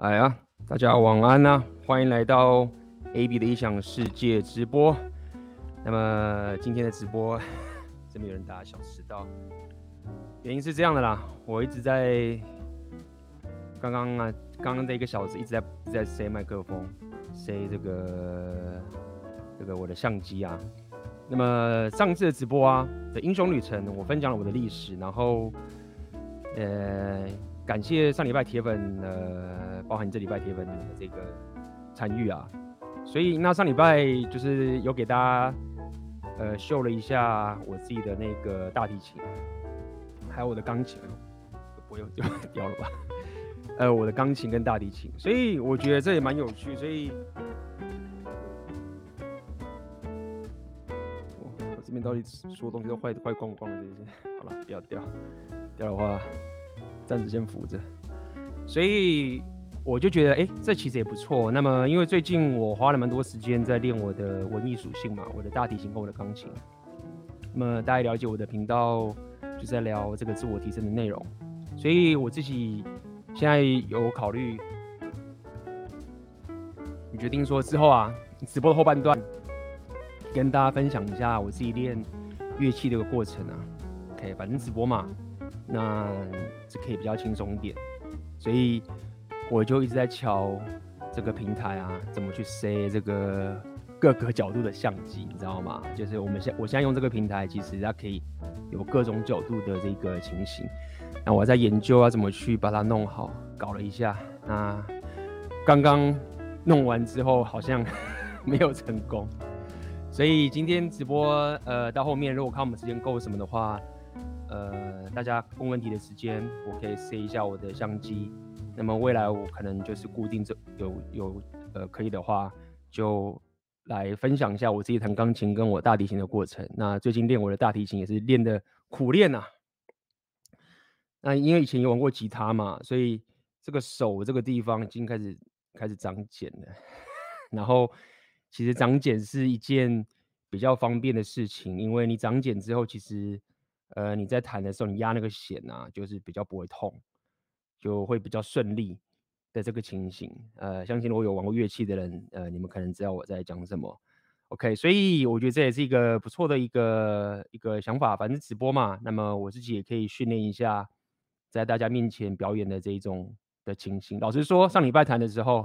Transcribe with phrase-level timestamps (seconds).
[0.00, 0.34] 哎呀，
[0.66, 2.66] 大家晚安呐、欢迎来到
[3.12, 4.96] AB 的异想世界直播。
[5.84, 7.38] 那么今天的直播，
[8.08, 9.26] 真没有人打小迟到，
[10.42, 12.40] 原因是这样的啦，我一直在
[13.78, 14.32] 刚刚啊，
[14.62, 16.82] 刚刚的一个小时一直在一直在塞麦克风，
[17.34, 18.82] 塞这个
[19.58, 20.58] 这个我的相机啊。
[21.28, 25.52] 那么上次的直播啊的英雄旅程，我分享了我的历史，然后
[26.56, 27.26] 呃。
[27.70, 31.18] 感谢上礼拜铁粉，呃，包含这礼拜铁粉的这个
[31.94, 32.50] 参与啊，
[33.04, 35.54] 所以那上礼拜就是有给大家
[36.40, 39.22] 呃秀了一下我自己的那个大提琴，
[40.28, 41.00] 还有我的钢琴，
[41.88, 42.88] 不用就掉了吧？
[43.78, 47.12] 呃，我的钢琴跟大提琴，所以我觉得这也蛮有趣，所以
[51.38, 51.52] 我，
[51.84, 53.94] 这边到底所有东西都坏坏光光了，这些
[54.40, 55.00] 好了，不要掉，
[55.76, 56.20] 掉的话。
[57.10, 57.76] 暂时先扶着，
[58.68, 59.42] 所以
[59.82, 61.50] 我就觉得，哎、这其实也不错。
[61.50, 66.48] 那么，因为最近我花了蛮多时间在练我的文艺属性嘛，我的大提琴和我的钢琴。
[67.52, 69.12] 那么，大家了解我的频道，
[69.58, 71.20] 就在聊这个自我提升的内容。
[71.76, 72.84] 所以我自己
[73.34, 74.56] 现在有考虑，
[77.10, 78.14] 你决定说之后啊，
[78.46, 79.20] 直播的后半段，
[80.32, 82.00] 跟大家分享一下我自己练
[82.60, 83.58] 乐器的一个过程啊。
[84.12, 85.08] OK，反正直播嘛。
[85.72, 86.08] 那
[86.68, 87.74] 这可以比较轻松一点，
[88.38, 88.82] 所以
[89.48, 90.60] 我就一直在瞧
[91.12, 93.62] 这个平台啊，怎么去塞这个
[93.98, 95.80] 各个角度的相机，你知道吗？
[95.94, 98.20] 就是我们现我现在用这个平台，其实它可以
[98.70, 100.66] 有各种角度的这个情形。
[101.24, 104.76] 那我在研究要怎么去把它弄好，搞了一下，那
[105.64, 106.12] 刚刚
[106.64, 107.84] 弄完之后好像
[108.44, 109.28] 没有成功，
[110.10, 111.32] 所以今天直播
[111.64, 113.80] 呃到后面如果看我们时间够什么的话。
[114.50, 118.32] 呃，大家问问题的时间，我可以塞一下我的相机。
[118.76, 122.52] 那么未来我可能就是固定这有有呃可以的话，
[122.90, 123.40] 就
[123.84, 126.68] 来分享一下我自己弹钢琴跟我大提琴的过程。
[126.74, 129.46] 那最近练我的大提琴也是练的苦练呐、啊。
[131.20, 133.22] 那因为以前有玩过吉他嘛，所以
[133.62, 135.38] 这个手这个地方已经开始
[135.74, 136.66] 开始长茧了。
[137.52, 137.88] 然后
[138.50, 140.04] 其实长茧是一件
[140.48, 143.40] 比较方便的事情，因为你长茧之后，其实。
[143.96, 147.00] 呃，你在弹的时候，你压那个弦啊，就是比较不会痛，
[147.80, 148.98] 就会比较顺利
[149.52, 150.32] 的这个情形。
[150.56, 154.00] 呃，相信如果有玩过乐器的人，呃，你们可能知道我在讲什么。
[154.48, 158.16] OK，所以我觉得这也是一个不错的一个一个想法。
[158.16, 160.88] 反正直播嘛，那么我自己也可以训练一下，
[161.48, 163.34] 在大家面前表演的这一种
[163.64, 164.18] 的情形。
[164.20, 165.64] 老实说，上礼拜弹的时候，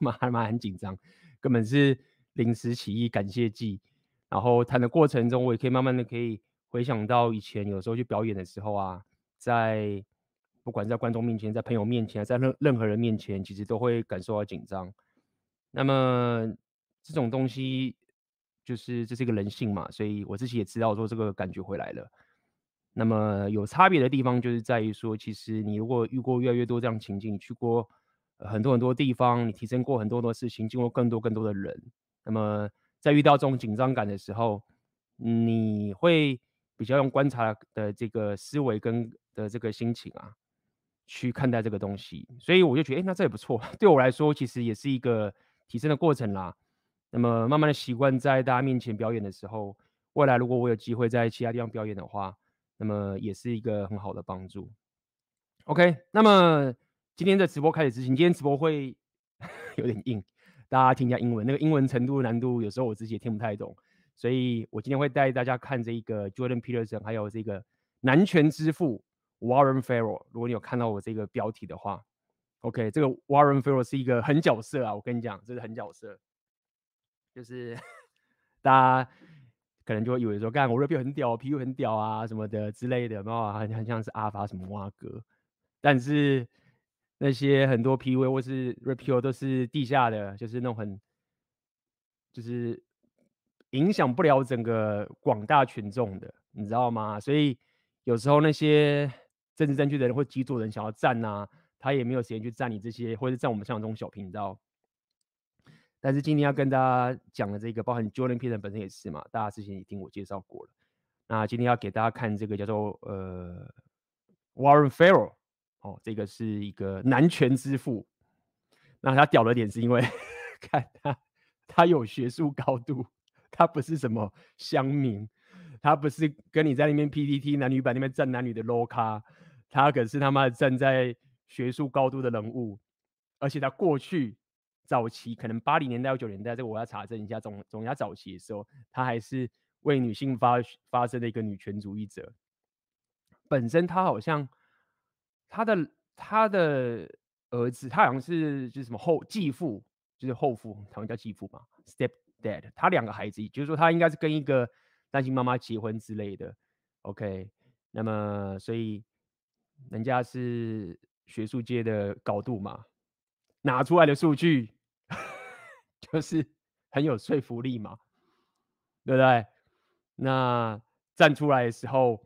[0.00, 0.98] 妈 还蛮很紧张，
[1.40, 1.98] 根本是
[2.32, 3.80] 临时起意感谢祭。
[4.30, 6.42] 然后弹的过程中，我也可以慢慢的可以。
[6.74, 9.00] 回想到以前有时候去表演的时候啊，
[9.38, 10.04] 在
[10.64, 14.92] 不管在观众面前、在朋友面前、在任任何人面前，其实都会感受到紧张。
[15.70, 16.52] 那么
[17.00, 17.94] 这种东西
[18.64, 22.10] 就是这是一个人性嘛，所以我自己也知道说这个感觉回来了。
[22.92, 27.88] 那么有差别的地方就是在于说，其实你如果遇过越来越多这样情境，你去过
[28.38, 31.80] 很多很多地方，你提升过很多很多事情，经过更多更多的人，
[32.24, 32.68] 那么
[32.98, 34.60] 在遇到这种紧张感的时候，
[35.18, 36.40] 你会。
[36.76, 40.32] 比较用观察的这个思维跟的这个心情啊，
[41.06, 43.60] 去看待这个东西，所以我就觉得，哎、那这也不错。
[43.78, 45.32] 对我来说，其实也是一个
[45.68, 46.54] 提升的过程啦。
[47.10, 49.76] 那么慢慢的习惯在大家面前表演的时候，
[50.14, 52.36] 未来如果我有机会在其他地方表演的话，
[52.76, 54.70] 那么也是一个很好的帮助。
[55.66, 56.74] OK，那么
[57.16, 58.96] 今天的直播开始之前，今天直播会
[59.76, 60.22] 有点硬，
[60.68, 63.76] 大家听一下英文，那个英文程度的难度有时候我自己也听不太懂。
[64.16, 67.64] 所以我今天会带大家看这一个 Jordan Peterson，还有这个
[68.00, 69.04] 男权之父
[69.40, 70.24] Warren Farrell。
[70.30, 72.04] 如果你有看到我这个标题的话
[72.60, 74.94] ，OK，这个 Warren Farrell 是一个狠角色啊！
[74.94, 76.18] 我跟你讲，这是狠角色，
[77.34, 77.76] 就是
[78.62, 79.10] 大家
[79.84, 85.20] 可能就会以为说，干我 rap 很屌，PU 很屌啊什么的之类的，然后很很像是阿发什么蛙哥，
[85.80, 86.46] 但是
[87.18, 91.00] 那些很多 PU 或是 rap 都是地下的，就是那种很
[92.32, 92.80] 就是。
[93.74, 97.18] 影响不了整个广大群众的，你知道吗？
[97.18, 97.58] 所以
[98.04, 99.12] 有时候那些
[99.56, 101.48] 政治正确的人或极左人想要站呐、啊，
[101.78, 104.56] 他也没有时间去站你这些，或者站我们像这种小频道。
[105.98, 110.70] 但是今天要跟大家讲的这个，包含 Jordan Peterson 本身也是嘛，大家之前也听我介绍过了。
[111.26, 113.68] 那今天要给大家看这个叫做呃
[114.54, 115.32] Warren Farrell
[115.80, 118.06] 哦，这个是一个男权之父。
[119.00, 120.00] 那他屌的点是因为
[120.60, 121.18] 看他
[121.66, 123.04] 他有学术高度。
[123.56, 125.28] 他不是什么乡民，
[125.80, 129.22] 他不是跟你在那边 PTT 男女版那边站男女的 low 咖，
[129.70, 131.14] 他可是他妈站在
[131.46, 132.78] 学术高度的人物，
[133.38, 134.36] 而且他过去
[134.84, 139.48] 早期可能八零年代或九零年代，这个我要查证一下，总总要早期的时候，他还是
[139.82, 140.56] 为女性发
[140.90, 142.32] 发声的一个女权主义者。
[143.48, 144.48] 本身他好像
[145.48, 147.08] 他的他的
[147.50, 149.84] 儿子，他好像是就是什么后继父，
[150.18, 152.10] 就是后父，他们叫继父嘛，step
[152.44, 152.70] dad。
[152.76, 154.68] 他两个孩子，也就是说他应该是跟一个
[155.10, 156.54] 单亲妈妈结婚之类的。
[157.02, 157.50] OK，
[157.90, 159.02] 那么所以
[159.90, 162.84] 人家是学术界的高度嘛，
[163.62, 164.70] 拿出来的数据
[166.12, 166.46] 就是
[166.90, 167.98] 很有说服力嘛，
[169.04, 169.46] 对不对？
[170.16, 170.80] 那
[171.16, 172.24] 站出来的时候，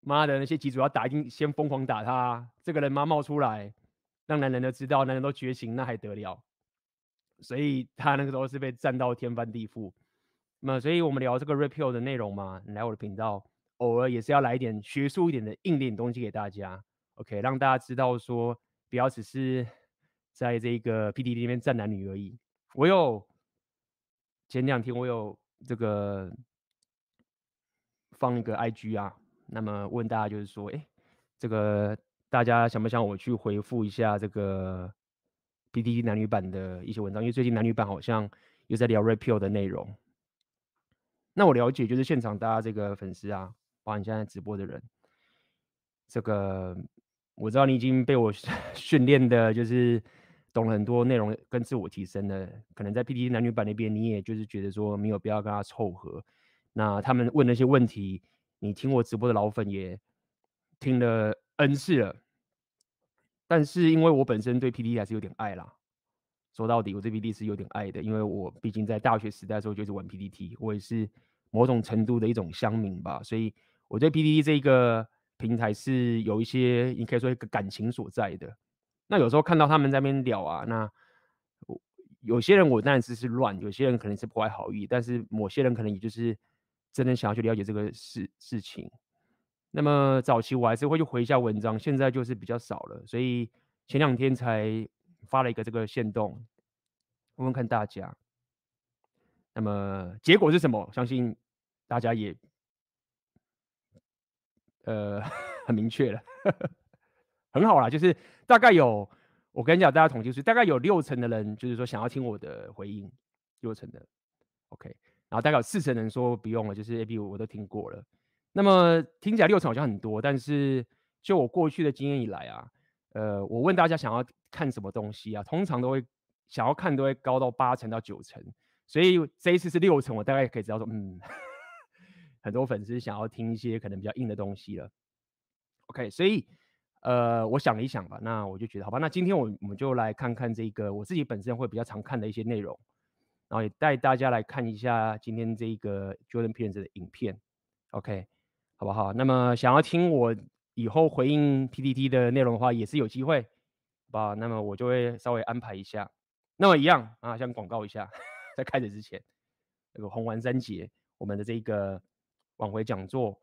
[0.00, 2.50] 妈的那些机主要打，一定先疯狂打他。
[2.62, 3.72] 这个人妈冒出来，
[4.26, 6.42] 让男人都知道，男人都觉醒，那还得了？
[7.44, 9.92] 所以他那个时候是被战到天翻地覆。
[10.60, 13.44] 那，所以我们聊这个 Red Pill 的内容嘛，你来我的频道。
[13.78, 16.82] 偶尔也是要来一点学术一点的硬点东西给大家
[17.16, 18.56] ，OK，让大家知道说，
[18.88, 19.66] 不要只是
[20.32, 22.38] 在这个 P D D 里面战男女而已。
[22.74, 23.26] 我有
[24.48, 25.36] 前两天我有
[25.66, 26.32] 这个
[28.12, 29.12] 放一个 IG 啊，
[29.46, 30.86] 那么问大家就是说，哎，
[31.36, 31.98] 这个
[32.30, 34.90] 大家想不想我去回复一下这个
[35.74, 37.20] PTT 男女版的一些文章？
[37.20, 38.30] 因为最近男女版好像
[38.68, 39.94] 又在聊 Red Pill 的内容。
[41.34, 43.52] 那我了解就是现场大家这个粉丝啊。
[43.82, 44.82] 包括你现在直播的人，
[46.08, 46.74] 这个
[47.34, 48.32] 我知道你已经被我
[48.72, 50.02] 训练的，就是
[50.54, 52.50] 懂了很多内容跟自我提升的。
[52.72, 56.24] 可能在 PTT 男女版那边，你也就是觉得说没有必要跟他凑合。
[56.72, 58.22] 那他们问那些问题，
[58.58, 60.00] 你听我直播的老粉也
[60.80, 62.16] 听了 N 次了。
[63.46, 65.72] 但是因为我本身对 PTT 还是有点爱啦，
[66.52, 71.08] 说到底我对 PTT 是有点爱的，因为我毕竟在大学时代的时候就是玩 PTT，我也是
[71.50, 73.54] 某种程度的一种乡民吧，所以。
[73.86, 75.06] 我对 PTT 这个
[75.36, 78.56] 平台是有一些，你可以说一个感情所在的。
[79.06, 80.90] 那有时候看到他们在那边聊啊，那
[82.22, 86.36] 有些人我当然是是乱，有些人可能是不怀好意，但是某些人可能也就是
[86.92, 88.90] 真的想要去了解这个事事情。
[89.76, 93.50] 那么早期我还是会去回一下文章，现在就是比较少了，所以
[93.88, 94.88] 前两天才
[95.26, 96.46] 发了一个这个限动，
[97.34, 98.16] 问问看大家。
[99.52, 100.88] 那么结果是什么？
[100.92, 101.34] 相信
[101.88, 102.32] 大家也。
[104.84, 105.20] 呃，
[105.66, 106.22] 很明确了，
[107.50, 108.16] 很好啦，就是
[108.46, 109.10] 大概有，
[109.50, 113.10] 我跟你讲，大家统计是大概有六成的人，就是说想要听我的回应，
[113.60, 114.06] 六成的
[114.68, 114.94] ，OK，
[115.28, 118.04] 然后大概有四成人说不用了，就是 A B 我都听过了。
[118.54, 120.86] 那么听起来六成好像很多，但是
[121.22, 122.66] 就我过去的经验以来啊，
[123.10, 126.02] 呃，我问大家想要看什么东西啊，通常都会
[126.48, 128.42] 想要看都会高到八成到九成，
[128.86, 131.20] 所以这一次是六成，我大概可以知道说，嗯。
[132.44, 134.86] 很多粉丝想要听一些可能比较硬的东西了
[135.86, 136.46] ，OK，所以
[137.00, 142.78] 呃，我想了一想吧，那我就觉得好吧，那今天我我们就来看看这个我自己本身会比较常看的一些内容，
[143.48, 147.40] 然后也带大家来看一下今天这个 Jordan Peterson 的影片
[147.92, 148.26] ，OK，
[148.84, 149.12] 好不好？
[149.14, 150.36] 那么想要听我
[150.74, 153.40] 以后回应 PTT 的内容的话，也是有机会，
[154.10, 154.34] 好吧？
[154.34, 156.10] 那么我就会稍微安排一下。
[156.56, 158.10] 那么一样啊，先广告一下，
[158.56, 159.22] 在开始之前，
[159.94, 162.00] 那个红丸三杰，我们的这个。
[162.58, 163.36] 挽回讲座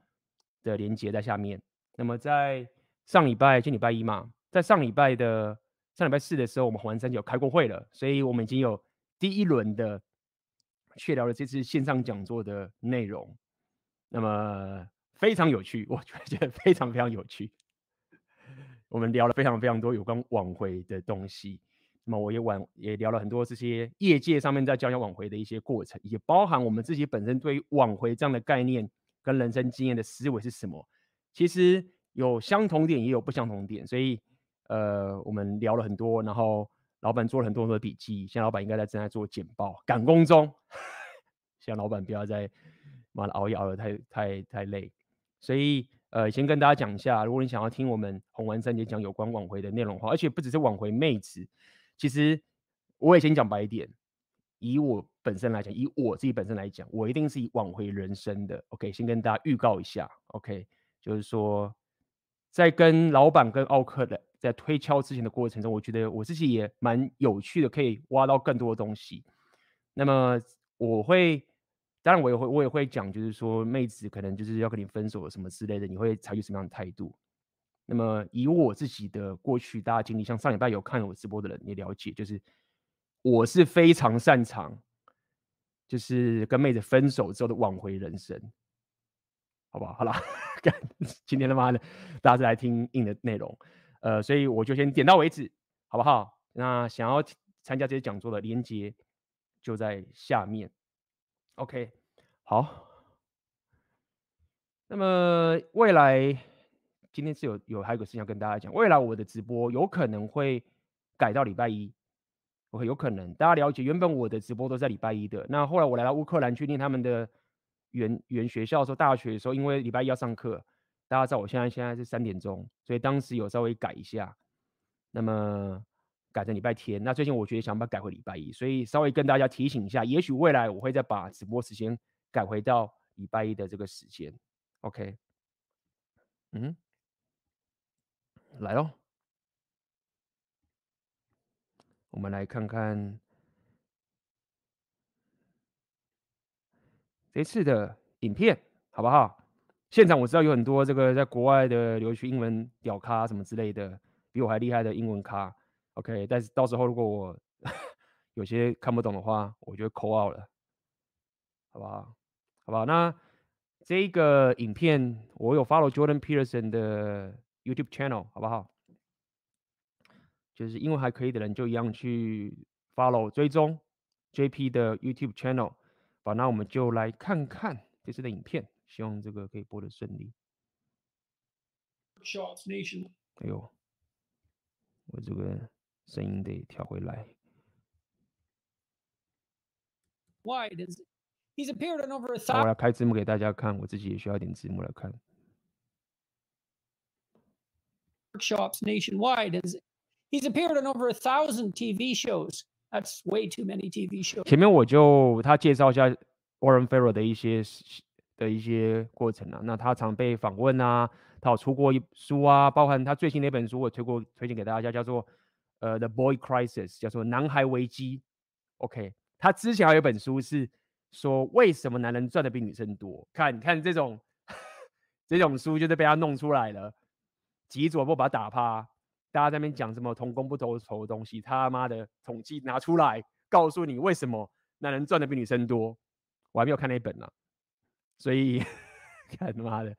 [0.64, 1.62] 的连接在下面。
[1.98, 2.66] 那么在
[3.06, 5.60] 上礼拜，今礼拜一嘛，在上礼拜的
[5.94, 8.82] 上礼拜四的时候，我们红丸三杰有开过会了，所以我们已经有
[9.20, 10.02] 第一轮的
[10.96, 13.36] 确聊了这次线上讲座的内容。
[14.08, 14.88] 那么
[15.22, 17.50] 非常有趣，我觉得非常非常有趣。
[18.90, 21.62] 我们聊了非常非常多有关挽回的东西。
[22.04, 28.90] 那么我也挽也聊了很多这些业界上面在教教挽回的一些过程，也包含我们自己本身对于挽回这样的概念。
[29.24, 30.84] 跟人生经验的思维是什么？
[31.32, 33.86] 其实有相同点，也有不相同点。
[33.86, 34.20] 所以，
[34.68, 36.68] 呃，我们聊了很多，然后
[37.02, 38.26] 老板做了很多很多笔记。
[38.26, 40.52] 现在老板应该在正在做简报，赶工中。
[41.62, 42.50] 希望老板不要再
[43.12, 44.92] 妈的熬夜熬得太太太累。
[45.42, 51.46] 所以，呃，先跟大家讲一下，如果你想要听我们红丸三姐讲有关挽回的内容的话，而且不只是挽回妹子，
[51.98, 52.42] 其实
[53.00, 53.90] 我也先讲白一点。
[54.60, 58.64] 以我本身来讲，以我自己本身来讲，我一定是以挽回人生的。
[58.70, 60.08] OK，先跟大家预告一下。
[60.28, 60.68] OK，
[61.02, 61.74] 就是说，
[62.52, 69.24] 在跟老板跟奥克的在推敲之前的过程中，我觉得我自己也蛮有趣的，可以挖到更多的东西。
[69.96, 70.40] 那么
[70.78, 71.44] 我会，
[72.04, 77.16] 当然我也会，我也会讲，就是说妹子可能就是要跟你分手什么之类的，你会采取什么样的态度？
[77.86, 82.42] 那么以我自己的过去大家经历，像上礼拜有看我直播的人也了解，就是。
[83.24, 84.76] 我是非常擅长，
[85.88, 88.36] 就是跟妹子分手之后的挽回人生，
[89.70, 89.94] 好不好？
[89.94, 90.12] 好了，
[91.28, 91.80] 今天他妈的，
[92.20, 93.56] 大家是来听硬的内容。
[94.00, 95.52] 呃，所以我就先点到为止，
[95.88, 96.36] 好不好？
[96.54, 97.22] 那想要
[97.62, 98.92] 参加这些讲座的连接
[99.62, 100.72] 就在下面。
[101.62, 101.92] OK，
[102.42, 102.88] 好。
[104.88, 106.36] 那么未来
[107.14, 110.64] 今天是有有还有个事情要跟大家讲，未来我的直播有可能会
[111.20, 111.94] 改到礼拜一
[112.72, 117.30] ，OK，有可能大家了解，原本我的直播都在礼拜一的，那后来我来到乌克兰去念他们的
[117.92, 120.66] 原原学校的时候，大学的时候，因为礼拜一要上课，
[121.08, 124.36] 大家知道我现在现在是三点钟，所以当时有稍微改一下，
[125.12, 125.86] 那么
[126.32, 127.04] 改成礼拜天。
[127.04, 131.98] 那最近我觉得想把它改回礼拜一，所以稍微跟大家提醒一下，也许未来我会再把直播时间
[132.32, 134.34] 改回到礼拜一的这个时间。
[134.82, 135.18] OK，
[136.54, 136.76] 嗯，
[138.60, 138.90] 来喽，
[142.10, 143.20] 我们来看看
[147.32, 148.60] 这次的影片，
[148.90, 149.38] 好不好？
[149.90, 154.00] 现场我知道有很多这个在国外的留学英文屌咖什么之类的，
[154.32, 155.54] 比我还厉害的英文咖。
[156.02, 157.40] OK，但是到时候如果我
[158.36, 160.50] 有些看不懂的话，我就 call out 了，
[161.72, 162.02] 好不好？
[162.66, 162.86] 好不好？
[162.86, 163.16] 那。
[163.84, 168.72] 这一个影片我有 follow Jordan Peterson 的 YouTube channel，好不好？
[170.54, 172.56] 就是英文还可以的人就一样去
[172.96, 173.80] follow 追踪
[174.34, 175.74] JP 的 YouTube channel。
[176.24, 180.32] 好，那我们就来看看这次的影片，希望这个可以播的顺利。
[182.22, 183.10] Shots Nation。
[183.38, 183.68] 哎呦，
[185.08, 185.58] 我这个
[186.12, 187.26] 声音得调回来。
[190.44, 191.02] Why does
[191.56, 192.60] He's appeared on over a thousand.
[192.62, 195.14] 我来开字幕给大家看，我自己也需要点字幕来看。
[198.34, 199.62] Workshops nationwide.
[200.32, 202.64] He's appeared on over a thousand TV shows.
[202.90, 204.44] That's way too many TV shows.
[204.44, 206.10] 前面我就他介绍一下
[206.60, 207.62] Warren Farrell 的一些
[208.38, 209.62] 的一些过程啊。
[209.64, 211.10] 那他常被访问啊，
[211.42, 215.28] 他有出过一书啊，包含他最新的一本书，我推过推荐给大家，叫做
[215.82, 218.24] 呃 The Boy Crisis，叫做男孩危机。
[218.78, 220.68] OK，他之前还有一本书是。
[221.14, 223.28] 说为什么男人赚的比女生多？
[223.34, 224.18] 看，看这种
[225.28, 226.94] 这种书就是被他弄出来了，
[227.68, 228.82] 极左不把他打趴。
[229.30, 235.98] 大家在那边讲什么同工不同酬的东西，他妈的统计拿出来告诉你为什么男人赚的比女生多。
[236.54, 237.30] 我还没有看那本呢，
[238.18, 238.64] 所以
[239.38, 239.94] 看他妈的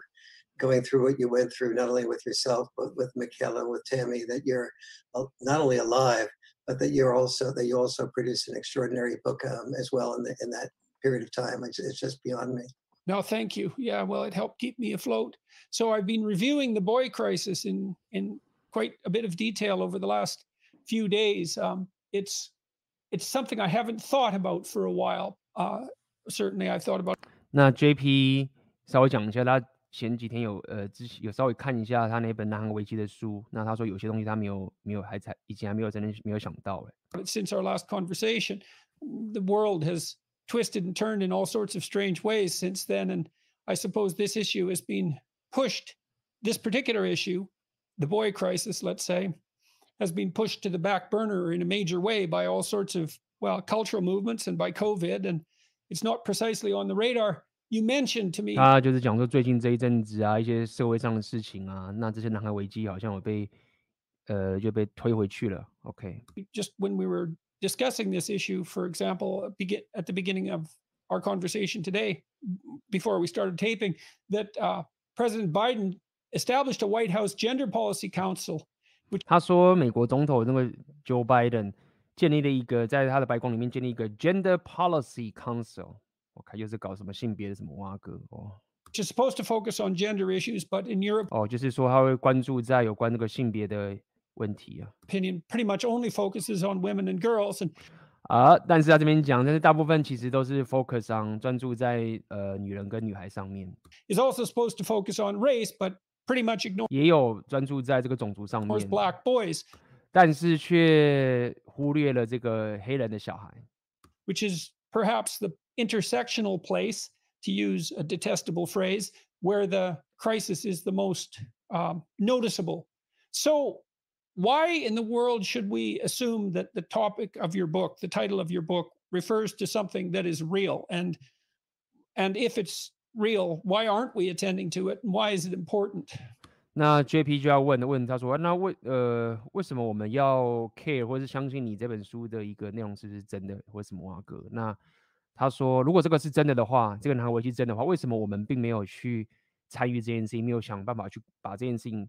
[0.59, 4.25] going through what you went through, not only with yourself but with Michaela, with Tammy,
[4.27, 4.71] that you're
[5.39, 6.27] not only alive,
[6.67, 10.23] but that you're also that you also produced an extraordinary book um, as well in
[10.23, 10.69] the in that
[11.01, 11.63] period of time.
[11.63, 12.63] It's, it's just beyond me.
[13.05, 13.71] No, thank you.
[13.77, 15.37] Yeah, well, it helped keep me afloat.
[15.71, 18.39] So I've been reviewing the boy crisis in in
[18.71, 20.43] quite a bit of detail over the last
[20.87, 21.57] few days.
[21.57, 22.51] Um, it's
[23.11, 25.37] it's something I haven't thought about for a while.
[25.55, 25.85] Uh,
[26.27, 27.17] certainly, I've thought about.
[27.51, 28.49] 那 JP
[28.87, 33.43] 稍微讲一下，他前几天有呃，之前有稍微看一下他那本《南韩危机》的书。
[33.51, 37.21] 那他说有些东西他没有没有还才以前还没有真的没有想到哎。
[37.23, 38.61] Since our last conversation,
[38.99, 40.15] the world has
[40.51, 43.11] twisted and turned in all sorts of strange ways since then.
[43.11, 43.29] And
[43.67, 45.17] I suppose this issue has been
[45.51, 45.95] pushed,
[46.41, 47.47] this particular issue
[47.97, 49.33] the boy crisis, let's say,
[49.99, 53.17] has been pushed to the back burner in a major way by all sorts of,
[53.41, 55.41] well, cultural movements and by COVID, and
[55.89, 57.43] it's not precisely on the radar.
[57.69, 63.49] You mentioned to me，他就是讲说最近这一阵子啊，一些社会上的事情啊，那这些男孩危机好像有被，
[64.27, 65.67] 呃，就被推回去了。
[65.81, 70.67] OK。Just when we were discussing this issue, for example, begin at the beginning of
[71.09, 72.23] our conversation today,
[72.89, 73.95] before we started taping,
[74.29, 74.83] that uh,
[75.15, 75.99] President Biden
[76.33, 78.67] established a White House Gender Policy Council.
[79.09, 80.65] Which 他说，美国总统那个
[81.05, 81.73] Joe Biden
[82.15, 85.95] 建立了一个，在他的白宫里面建立一个 Gender Policy Council。
[86.33, 88.59] 我看又是搞什么性别的什么挖哥哦。
[88.85, 93.97] Which is supposed to focus on gender issues, but in Europe，哦，就是说他会关注在有关那个性别的
[94.35, 94.91] 问题啊。
[95.07, 97.71] Opinion pretty much only focuses on women and girls and
[98.23, 103.73] 啊，但是他这边讲，但是大部分其实都是 focus on 专注在呃女人跟女孩上面。
[104.09, 105.95] Is also supposed to focus on race, but
[106.25, 108.79] pretty much ignore 也有专注在这个种族上面。
[108.89, 109.61] Black boys，
[110.11, 113.49] 但是却忽略了这个黑人的小孩。
[114.25, 117.07] Which is perhaps the intersectional place,
[117.43, 122.87] to use a detestable phrase, where the crisis is the most um, noticeable.
[123.31, 123.83] So
[124.35, 128.39] why in the world should we assume that the topic of your book, the title
[128.39, 130.85] of your book, refers to something that is real?
[130.89, 131.17] And
[132.15, 134.99] and if it's real, why aren't we attending to it?
[135.03, 136.11] And why is it important?
[136.73, 144.45] 那 JP 就要问问他说，那为呃为什么我们要 care 或是相信你这本书的一个内容是不是真的，或什么啊哥？
[144.51, 144.77] 那
[145.33, 149.27] 他说，如果这个是真的的话，这个男孩危机真的话，为什么我们并没有去
[149.67, 152.07] 参与这件事情，没有想办法去把这件事情？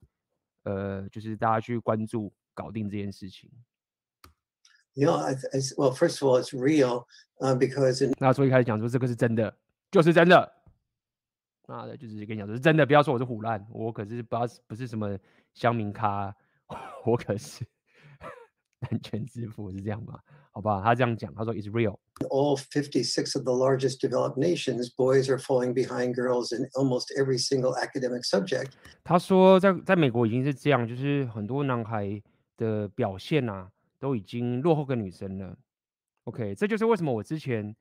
[0.63, 3.49] 呃，就是大家去关注搞定这件事情。
[4.93, 7.05] You know, I, I, well, first of all, it's real,
[7.39, 8.13] uh, because.
[8.19, 9.57] 那所以开始讲说这个是真的，
[9.89, 10.53] 就是真的。
[11.65, 15.17] 那的就是跟你讲说是真的，不要说我是虎烂，我可是不是不是什么
[15.53, 16.35] 乡民咖，
[17.05, 17.65] 我可是
[18.81, 20.19] 男权之父，是这样吗？
[20.51, 21.97] 好吧，他这样讲，他说 it's real。
[22.29, 27.75] All 56 of the largest developed nations, boys are falling behind girls in almost every single
[27.75, 28.71] academic subject.
[29.03, 32.21] 他说在，在美国已经是这样，就是很多男孩
[32.57, 33.69] 的表现啊，
[33.99, 35.57] 都已经落后个女生了。
[36.25, 37.75] OK，这就是为什么我之前，